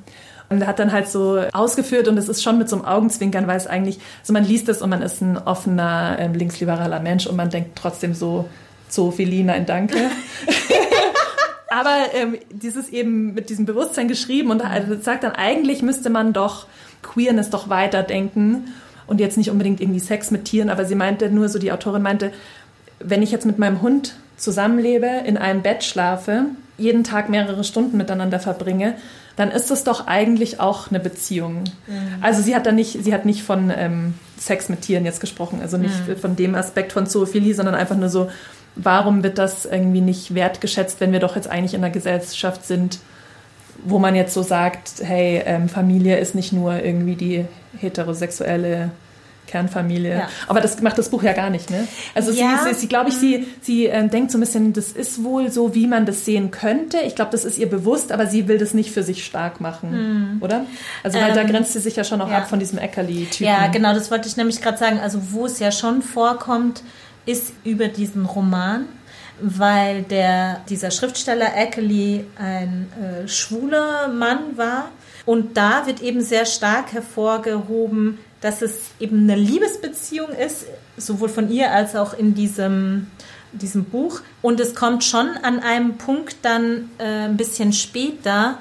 [0.49, 3.47] Und er hat dann halt so ausgeführt und es ist schon mit so einem Augenzwinkern,
[3.49, 7.27] weil es eigentlich, also man liest es und man ist ein offener, ähm, linksliberaler Mensch
[7.27, 8.49] und man denkt trotzdem so,
[8.89, 9.97] Zoophilie, nein, danke.
[11.77, 16.33] Aber ähm, dieses eben mit diesem Bewusstsein geschrieben und also sagt dann, eigentlich müsste man
[16.33, 16.66] doch
[17.03, 18.72] Queerness doch weiterdenken
[19.07, 22.01] und jetzt nicht unbedingt irgendwie Sex mit Tieren, aber sie meinte nur so, die Autorin
[22.01, 22.33] meinte,
[22.99, 26.47] wenn ich jetzt mit meinem Hund zusammenlebe, in einem Bett schlafe,
[26.79, 28.95] jeden Tag mehrere Stunden miteinander verbringe,
[29.37, 31.64] dann ist es doch eigentlich auch eine Beziehung.
[31.87, 32.22] Mhm.
[32.22, 35.61] Also sie hat da nicht, sie hat nicht von ähm, Sex mit Tieren jetzt gesprochen,
[35.61, 36.16] also nicht mhm.
[36.16, 38.31] von dem Aspekt von Zoophilie, sondern einfach nur so,
[38.77, 43.01] warum wird das irgendwie nicht wertgeschätzt, wenn wir doch jetzt eigentlich in einer Gesellschaft sind,
[43.85, 47.45] wo man jetzt so sagt, hey, ähm, Familie ist nicht nur irgendwie die
[47.79, 48.91] heterosexuelle
[49.47, 50.18] Kernfamilie.
[50.18, 50.29] Ja.
[50.49, 51.87] Aber das macht das Buch ja gar nicht, ne?
[52.14, 52.62] Also ja.
[52.64, 55.51] sie, sie, sie glaube ich, sie, sie äh, denkt so ein bisschen, das ist wohl
[55.51, 56.99] so, wie man das sehen könnte.
[56.99, 59.93] Ich glaube, das ist ihr bewusst, aber sie will das nicht für sich stark machen,
[59.93, 60.39] hm.
[60.41, 60.66] oder?
[61.03, 62.39] Also weil ähm, da grenzt sie sich ja schon auch ja.
[62.39, 63.47] ab von diesem Eckerli-Typen.
[63.47, 64.99] Ja, genau, das wollte ich nämlich gerade sagen.
[64.99, 66.83] Also wo es ja schon vorkommt,
[67.27, 68.87] ist über diesen Roman
[69.41, 74.91] weil der, dieser Schriftsteller Eckerly ein äh, schwuler Mann war.
[75.24, 80.66] Und da wird eben sehr stark hervorgehoben, dass es eben eine Liebesbeziehung ist,
[80.97, 83.09] sowohl von ihr als auch in diesem,
[83.53, 84.20] diesem Buch.
[84.41, 88.59] Und es kommt schon an einem Punkt dann äh, ein bisschen später,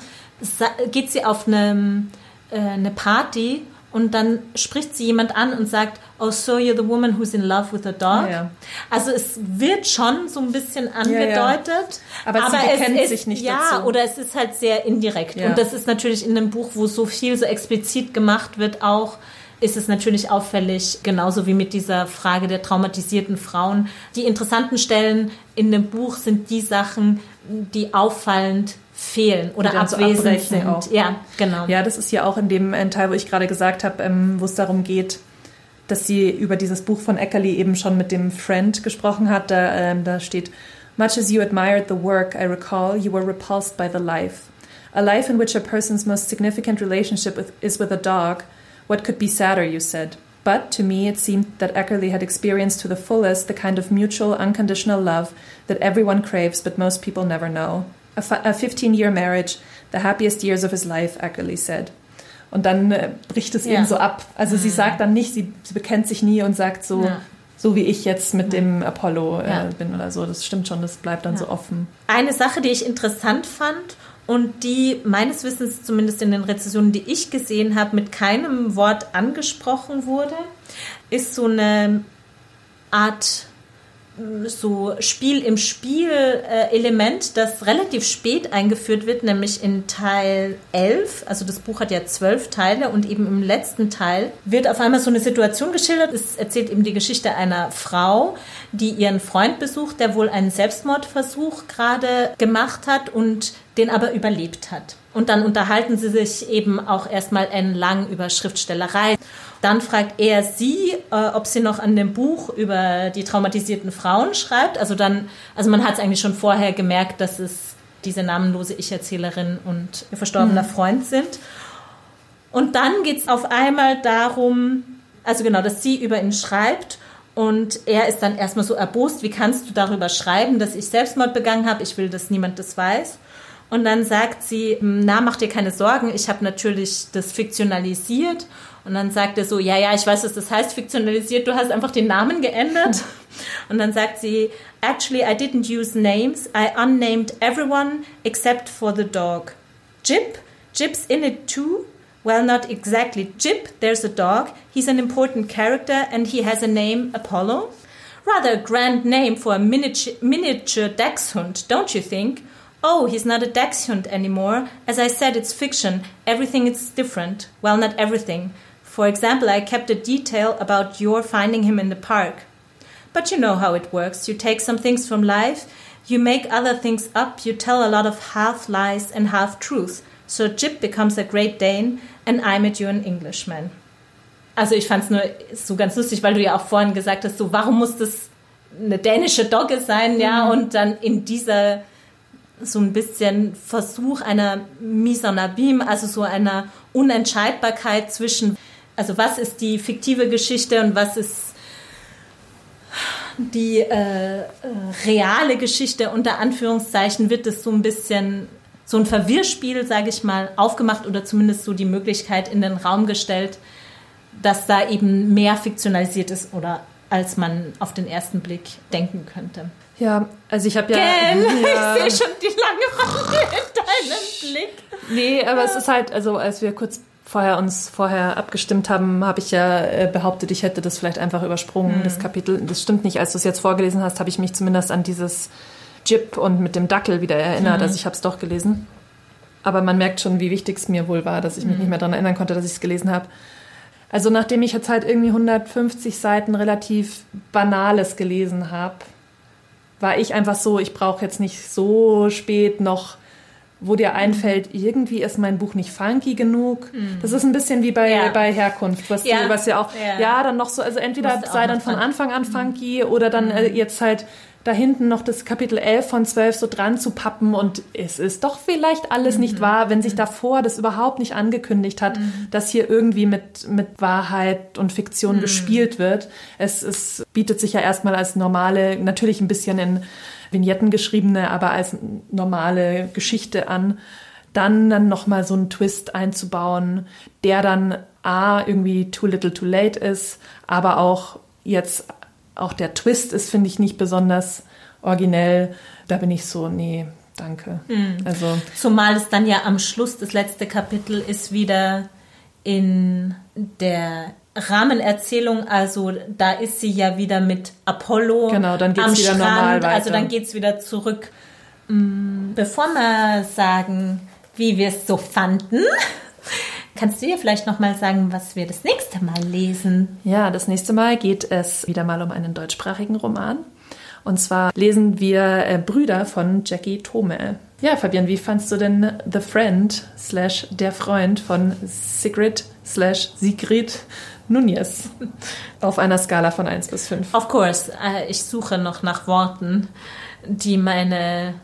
[0.92, 2.08] geht sie auf eine,
[2.50, 3.62] äh, eine Party
[3.96, 7.42] und dann spricht sie jemand an und sagt, oh, so you're the woman who's in
[7.42, 8.30] love with a dog.
[8.30, 8.52] Ja, ja.
[8.90, 11.70] Also es wird schon so ein bisschen angedeutet.
[11.70, 13.86] Ja, aber, aber sie bekennt sich nicht ja, dazu.
[13.86, 15.38] oder es ist halt sehr indirekt.
[15.38, 19.18] Und das ist natürlich in einem Buch, wo so viel so explizit gemacht wird, auch
[19.62, 23.88] ist es natürlich auffällig, genauso wie mit dieser Frage der traumatisierten Frauen.
[24.18, 30.66] Die interessanten Stellen in dem Buch sind die Sachen, die auffallend fehlen oder abwesend sind.
[30.66, 30.90] Auch.
[30.92, 31.66] Ja, genau.
[31.68, 34.40] Ja, das ist ja auch in dem äh, Teil, wo ich gerade gesagt habe, ähm,
[34.40, 35.20] wo es darum geht,
[35.88, 39.52] dass sie über dieses Buch von Eckerly eben schon mit dem Friend gesprochen hat.
[39.52, 40.52] Da, ähm, da steht,
[40.98, 44.44] Much as you admired the work, I recall, you were repulsed by the life.
[44.94, 48.44] A life in which a person's most significant relationship with, is with a dog–
[48.88, 50.18] What could be sadder, you said.
[50.44, 53.92] But to me, it seemed that Eckerly had experienced to the fullest the kind of
[53.92, 55.34] mutual, unconditional love
[55.66, 57.86] that everyone craves, but most people never know.
[58.16, 59.58] A, 15 year marriage,
[59.92, 61.92] the happiest years of his life, Eckerly said.
[62.52, 63.74] Und dann äh, bricht es ja.
[63.74, 64.24] eben so ab.
[64.36, 64.60] Also mhm.
[64.62, 67.22] sie sagt dann nicht, sie, sie, bekennt sich nie und sagt so, ja.
[67.58, 68.62] so wie ich jetzt mit ja.
[68.62, 70.26] dem Apollo äh, bin oder so.
[70.26, 71.88] Das stimmt schon, das bleibt dann so offen.
[72.08, 73.98] Eine Sache, die ich interessant fand
[74.28, 79.08] und die meines Wissens zumindest in den Rezensionen, die ich gesehen habe, mit keinem Wort
[79.14, 80.36] angesprochen wurde,
[81.10, 82.04] ist so eine
[82.92, 83.48] Art
[84.46, 91.26] so Spiel im Spiel äh, Element, das relativ spät eingeführt wird, nämlich in Teil 11.
[91.28, 95.00] Also das Buch hat ja zwölf Teile und eben im letzten Teil wird auf einmal
[95.00, 96.14] so eine Situation geschildert.
[96.14, 98.38] Es erzählt eben die Geschichte einer Frau,
[98.72, 104.72] die ihren Freund besucht, der wohl einen Selbstmordversuch gerade gemacht hat und den aber überlebt
[104.72, 104.96] hat.
[105.14, 109.16] Und dann unterhalten sie sich eben auch erstmal lang über Schriftstellerei.
[109.62, 114.34] Dann fragt er sie, äh, ob sie noch an dem Buch über die traumatisierten Frauen
[114.34, 114.78] schreibt.
[114.78, 119.60] Also dann, also man hat es eigentlich schon vorher gemerkt, dass es diese namenlose Ich-Erzählerin
[119.66, 120.68] und ihr verstorbener mhm.
[120.68, 121.40] Freund sind.
[122.52, 124.84] Und dann geht es auf einmal darum,
[125.24, 127.00] also genau, dass sie über ihn schreibt
[127.36, 131.34] und er ist dann erstmal so erbost, wie kannst du darüber schreiben, dass ich Selbstmord
[131.34, 131.84] begangen habe?
[131.84, 133.18] Ich will, dass niemand das weiß.
[133.70, 138.46] Und dann sagt sie, na, mach dir keine Sorgen, ich habe natürlich das fiktionalisiert.
[138.86, 141.72] Und dann sagt er so, ja, ja, ich weiß, was das heißt, fiktionalisiert, du hast
[141.72, 143.04] einfach den Namen geändert.
[143.70, 144.52] Und dann sagt sie,
[144.82, 149.54] actually, I didn't use names, I unnamed everyone except for the dog.
[150.04, 150.38] Jip,
[150.74, 151.86] Jip's in it too.
[152.24, 154.52] Well, not exactly Jip, there's a dog.
[154.72, 157.72] He's an important character and he has a name, Apollo.
[158.26, 162.44] Rather a grand name for a miniature, miniature dachshund, don't you think?
[162.88, 164.70] Oh, he's not a dachshund anymore.
[164.86, 166.04] As I said, it's fiction.
[166.28, 167.48] Everything is different.
[167.60, 168.54] Well, not everything.
[168.84, 172.44] For example, I kept a detail about your finding him in the park.
[173.12, 174.28] But you know how it works.
[174.28, 175.66] You take some things from life,
[176.06, 180.04] you make other things up, you tell a lot of half lies and half truths.
[180.28, 183.72] So Jip becomes a Great Dane and I met you an Englishman.
[184.56, 185.24] Also ich fand es nur
[185.56, 188.30] so ganz lustig, weil du ja auch vorhin gesagt hast, so warum muss das
[188.80, 190.52] eine dänische Dogge sein, ja, mhm.
[190.52, 191.82] und dann in dieser
[192.62, 198.58] so ein bisschen Versuch einer Mise en Abîme, also so einer Unentscheidbarkeit zwischen,
[198.96, 201.56] also was ist die fiktive Geschichte und was ist
[203.38, 204.46] die äh, äh,
[205.06, 208.48] reale Geschichte unter Anführungszeichen wird es so ein bisschen
[208.86, 213.08] so ein Verwirrspiel, sage ich mal, aufgemacht oder zumindest so die Möglichkeit in den Raum
[213.08, 213.58] gestellt,
[214.42, 219.70] dass da eben mehr fiktionalisiert ist oder als man auf den ersten Blick denken könnte.
[219.98, 224.74] Ja, also ich habe ja, ja, Ich sehe schon die lange Wange in deinem Blick.
[225.10, 229.40] Nee, aber es ist halt, also als wir kurz vorher uns vorher abgestimmt haben, habe
[229.40, 232.04] ich ja äh, behauptet, ich hätte das vielleicht einfach übersprungen, mhm.
[232.04, 232.62] das Kapitel.
[232.62, 233.20] Das stimmt nicht.
[233.20, 235.50] Als du es jetzt vorgelesen hast, habe ich mich zumindest an dieses
[236.06, 237.78] Jip und mit dem Dackel wieder erinnert.
[237.78, 237.84] Mhm.
[237.84, 238.88] Also ich habe es doch gelesen.
[239.64, 241.80] Aber man merkt schon, wie wichtig es mir wohl war, dass ich mich mhm.
[241.82, 243.26] nicht mehr daran erinnern konnte, dass ich es gelesen habe.
[244.12, 248.96] Also nachdem ich jetzt halt irgendwie 150 Seiten relativ Banales gelesen habe,
[250.00, 253.18] war ich einfach so, ich brauche jetzt nicht so spät noch
[253.82, 256.92] wo dir einfällt, irgendwie ist mein Buch nicht funky genug.
[256.94, 257.18] Mhm.
[257.22, 258.30] Das ist ein bisschen wie bei, ja.
[258.30, 259.44] bei Herkunft, was, ja.
[259.44, 260.20] Du, was ja auch, ja.
[260.20, 260.44] ja.
[260.44, 263.12] dann noch so, also entweder sei dann von Anfang an funky mhm.
[263.12, 264.26] oder dann äh, jetzt halt
[264.66, 268.44] da hinten noch das Kapitel 11 von 12 so dran zu pappen und es ist
[268.44, 269.42] doch vielleicht alles mhm.
[269.42, 270.18] nicht wahr, wenn sich mhm.
[270.18, 272.48] davor das überhaupt nicht angekündigt hat, mhm.
[272.50, 275.42] dass hier irgendwie mit, mit Wahrheit und Fiktion mhm.
[275.42, 276.30] gespielt wird.
[276.58, 280.04] Es, es bietet sich ja erstmal als normale, natürlich ein bisschen in
[280.50, 281.96] Vignetten geschriebene, aber als
[282.32, 284.00] normale Geschichte an.
[284.54, 287.06] Dann dann nochmal so einen Twist einzubauen,
[287.44, 292.06] der dann A, irgendwie too little too late ist, aber auch jetzt
[292.56, 294.64] auch der Twist ist, finde ich, nicht besonders
[295.02, 295.76] originell.
[296.08, 297.06] Da bin ich so, nee,
[297.38, 297.80] danke.
[297.88, 298.18] Mhm.
[298.26, 302.10] Also, Zumal es dann ja am Schluss, das letzte Kapitel ist wieder
[302.64, 309.18] in der Rahmenerzählung, also da ist sie ja wieder mit Apollo genau, dann geht's am
[309.18, 309.90] wieder Strand, normal weiter.
[309.90, 311.32] also dann geht es wieder zurück.
[311.90, 314.22] Mm, bevor wir sagen,
[314.56, 315.84] wie wir es so fanden,
[316.96, 320.18] kannst du dir vielleicht noch mal sagen, was wir das nächste Mal lesen?
[320.24, 323.60] Ja, das nächste Mal geht es wieder mal um einen deutschsprachigen Roman.
[324.24, 327.60] Und zwar lesen wir äh, Brüder von Jackie Thome.
[327.82, 334.00] Ja, Fabian, wie fandst du denn The Friend slash Der Freund von Sigrid slash Sigrid
[334.48, 335.10] Nunez
[335.82, 337.34] auf einer Skala von 1 bis 5.
[337.34, 337.92] Of course.
[338.04, 339.90] Äh, ich suche noch nach Worten,
[340.48, 341.56] die meine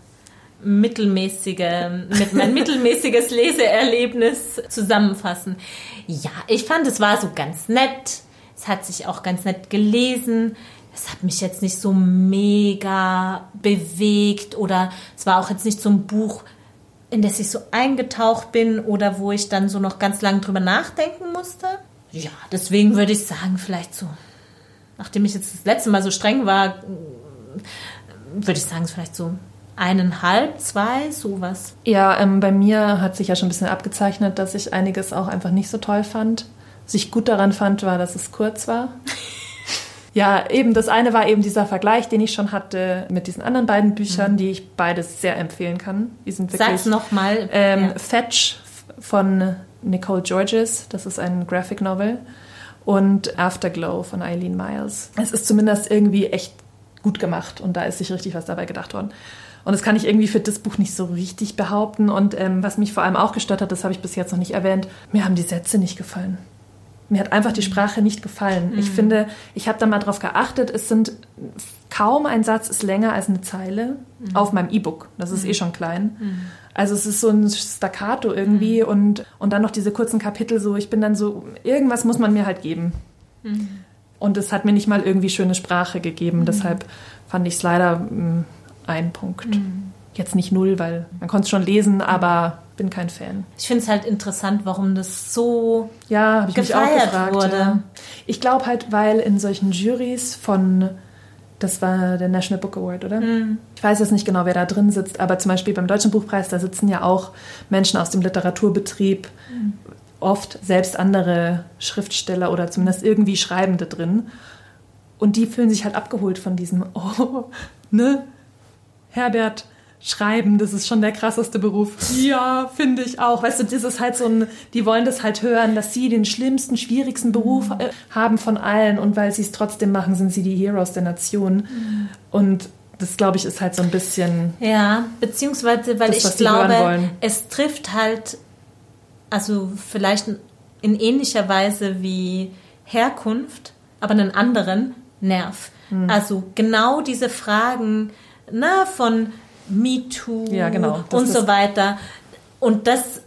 [0.63, 5.55] mittelmäßige, mit mein mittelmäßiges Leseerlebnis zusammenfassen.
[6.07, 8.21] Ja, ich fand, es war so ganz nett.
[8.55, 10.55] Es hat sich auch ganz nett gelesen.
[10.93, 15.89] Es hat mich jetzt nicht so mega bewegt oder es war auch jetzt nicht so
[15.89, 16.43] ein Buch,
[17.09, 20.59] in das ich so eingetaucht bin oder wo ich dann so noch ganz lange drüber
[20.59, 21.67] nachdenken musste.
[22.11, 24.07] Ja, deswegen würde ich sagen, vielleicht so,
[24.97, 26.83] nachdem ich jetzt das letzte Mal so streng war,
[28.33, 29.33] würde ich sagen, vielleicht so
[29.81, 31.73] eineinhalb, zwei, sowas.
[31.85, 35.27] Ja, ähm, bei mir hat sich ja schon ein bisschen abgezeichnet, dass ich einiges auch
[35.27, 36.45] einfach nicht so toll fand.
[36.85, 38.89] Was ich gut daran fand, war, dass es kurz war.
[40.13, 43.65] ja, eben das eine war eben dieser Vergleich, den ich schon hatte mit diesen anderen
[43.65, 44.37] beiden Büchern, mhm.
[44.37, 46.11] die ich beides sehr empfehlen kann.
[46.27, 46.67] Die sind wirklich.
[46.67, 47.49] Sag's nochmal.
[47.51, 47.93] Ähm, ja.
[47.97, 48.59] Fetch
[48.99, 52.19] von Nicole Georges, das ist ein Graphic Novel,
[52.85, 55.09] und Afterglow von Eileen Miles.
[55.19, 56.53] Es ist zumindest irgendwie echt
[57.01, 59.11] gut gemacht und da ist sich richtig was dabei gedacht worden.
[59.63, 62.09] Und das kann ich irgendwie für das Buch nicht so richtig behaupten.
[62.09, 64.39] Und ähm, was mich vor allem auch gestört hat, das habe ich bis jetzt noch
[64.39, 66.37] nicht erwähnt, mir haben die Sätze nicht gefallen.
[67.09, 68.71] Mir hat einfach die Sprache nicht gefallen.
[68.71, 68.79] Mhm.
[68.79, 71.11] Ich finde, ich habe da mal drauf geachtet, es sind
[71.89, 74.35] kaum ein Satz ist länger als eine Zeile mhm.
[74.35, 75.09] auf meinem E-Book.
[75.17, 75.49] Das ist mhm.
[75.49, 76.15] eh schon klein.
[76.19, 76.41] Mhm.
[76.73, 78.87] Also es ist so ein Staccato irgendwie mhm.
[78.87, 82.33] und, und dann noch diese kurzen Kapitel so, ich bin dann so, irgendwas muss man
[82.33, 82.93] mir halt geben.
[83.43, 83.67] Mhm.
[84.17, 86.39] Und es hat mir nicht mal irgendwie schöne Sprache gegeben.
[86.39, 86.45] Mhm.
[86.45, 86.85] Deshalb
[87.27, 88.45] fand ich es leider mm,
[88.87, 89.47] ein Punkt.
[89.47, 89.91] Mhm.
[90.13, 93.45] Jetzt nicht null, weil man konnte es schon lesen, aber bin kein Fan.
[93.57, 97.57] Ich finde es halt interessant, warum das so ja, ich gefeiert mich auch gefragt, wurde.
[97.57, 97.79] Ja.
[98.25, 100.89] Ich glaube halt, weil in solchen Juries von
[101.61, 103.21] das war der National Book Award, oder?
[103.21, 103.59] Mhm.
[103.75, 106.49] Ich weiß jetzt nicht genau, wer da drin sitzt, aber zum Beispiel beim Deutschen Buchpreis,
[106.49, 107.31] da sitzen ja auch
[107.69, 109.73] Menschen aus dem Literaturbetrieb, mhm.
[110.19, 114.27] oft selbst andere Schriftsteller oder zumindest irgendwie Schreibende drin.
[115.19, 117.45] Und die fühlen sich halt abgeholt von diesem, oh,
[117.91, 118.23] ne?
[119.11, 119.65] Herbert,
[120.03, 121.91] Schreiben, das ist schon der krasseste Beruf.
[122.17, 123.43] Ja, finde ich auch.
[123.43, 126.25] Weißt du, das ist halt so ein, die wollen das halt hören, dass sie den
[126.25, 127.77] schlimmsten, schwierigsten Beruf mhm.
[128.09, 131.57] haben von allen und weil sie es trotzdem machen, sind sie die Heroes der Nation.
[131.57, 132.09] Mhm.
[132.31, 134.55] Und das, glaube ich, ist halt so ein bisschen.
[134.59, 138.37] Ja, beziehungsweise, weil das, ich glaube, es trifft halt
[139.31, 140.27] also vielleicht
[140.81, 142.51] in ähnlicher Weise wie
[142.83, 145.71] Herkunft, aber einen anderen Nerv.
[145.89, 146.09] Mhm.
[146.09, 148.11] Also genau diese Fragen
[148.51, 149.33] ne, von
[149.69, 151.03] MeToo ja, genau.
[151.11, 151.97] und so weiter.
[152.59, 153.21] Und das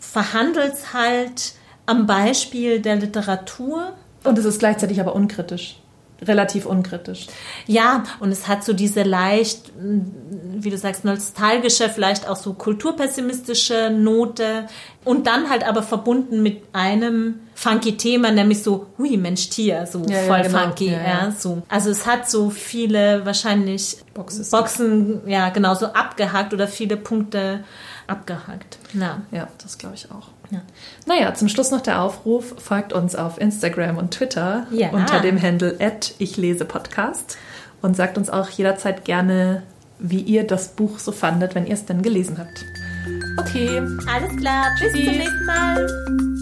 [0.00, 1.54] verhandelt halt
[1.86, 3.92] am Beispiel der Literatur.
[4.24, 5.78] Und es ist gleichzeitig aber unkritisch
[6.22, 7.26] relativ unkritisch.
[7.66, 13.90] Ja, und es hat so diese leicht, wie du sagst, nostalgische, vielleicht auch so kulturpessimistische
[13.90, 14.66] Note
[15.04, 20.02] und dann halt aber verbunden mit einem funky Thema, nämlich so, hui, Mensch, Tier, so
[20.06, 20.58] ja, voll ja, genau.
[20.58, 21.62] funky, ja, ja, so.
[21.68, 24.50] Also es hat so viele wahrscheinlich Boxes.
[24.50, 27.64] Boxen, ja, genau, so abgehakt oder viele Punkte
[28.06, 28.78] abgehakt.
[28.94, 30.28] Ja, ja das glaube ich auch.
[30.54, 30.62] Ja.
[31.06, 34.90] Naja, zum Schluss noch der Aufruf, folgt uns auf Instagram und Twitter ja.
[34.90, 35.76] unter dem Handle
[36.18, 37.36] ich lese Podcast
[37.82, 39.62] und sagt uns auch jederzeit gerne,
[39.98, 42.64] wie ihr das Buch so fandet, wenn ihr es denn gelesen habt.
[43.38, 43.82] Okay.
[44.08, 44.66] Alles klar.
[44.80, 46.33] Bis zum nächsten Mal.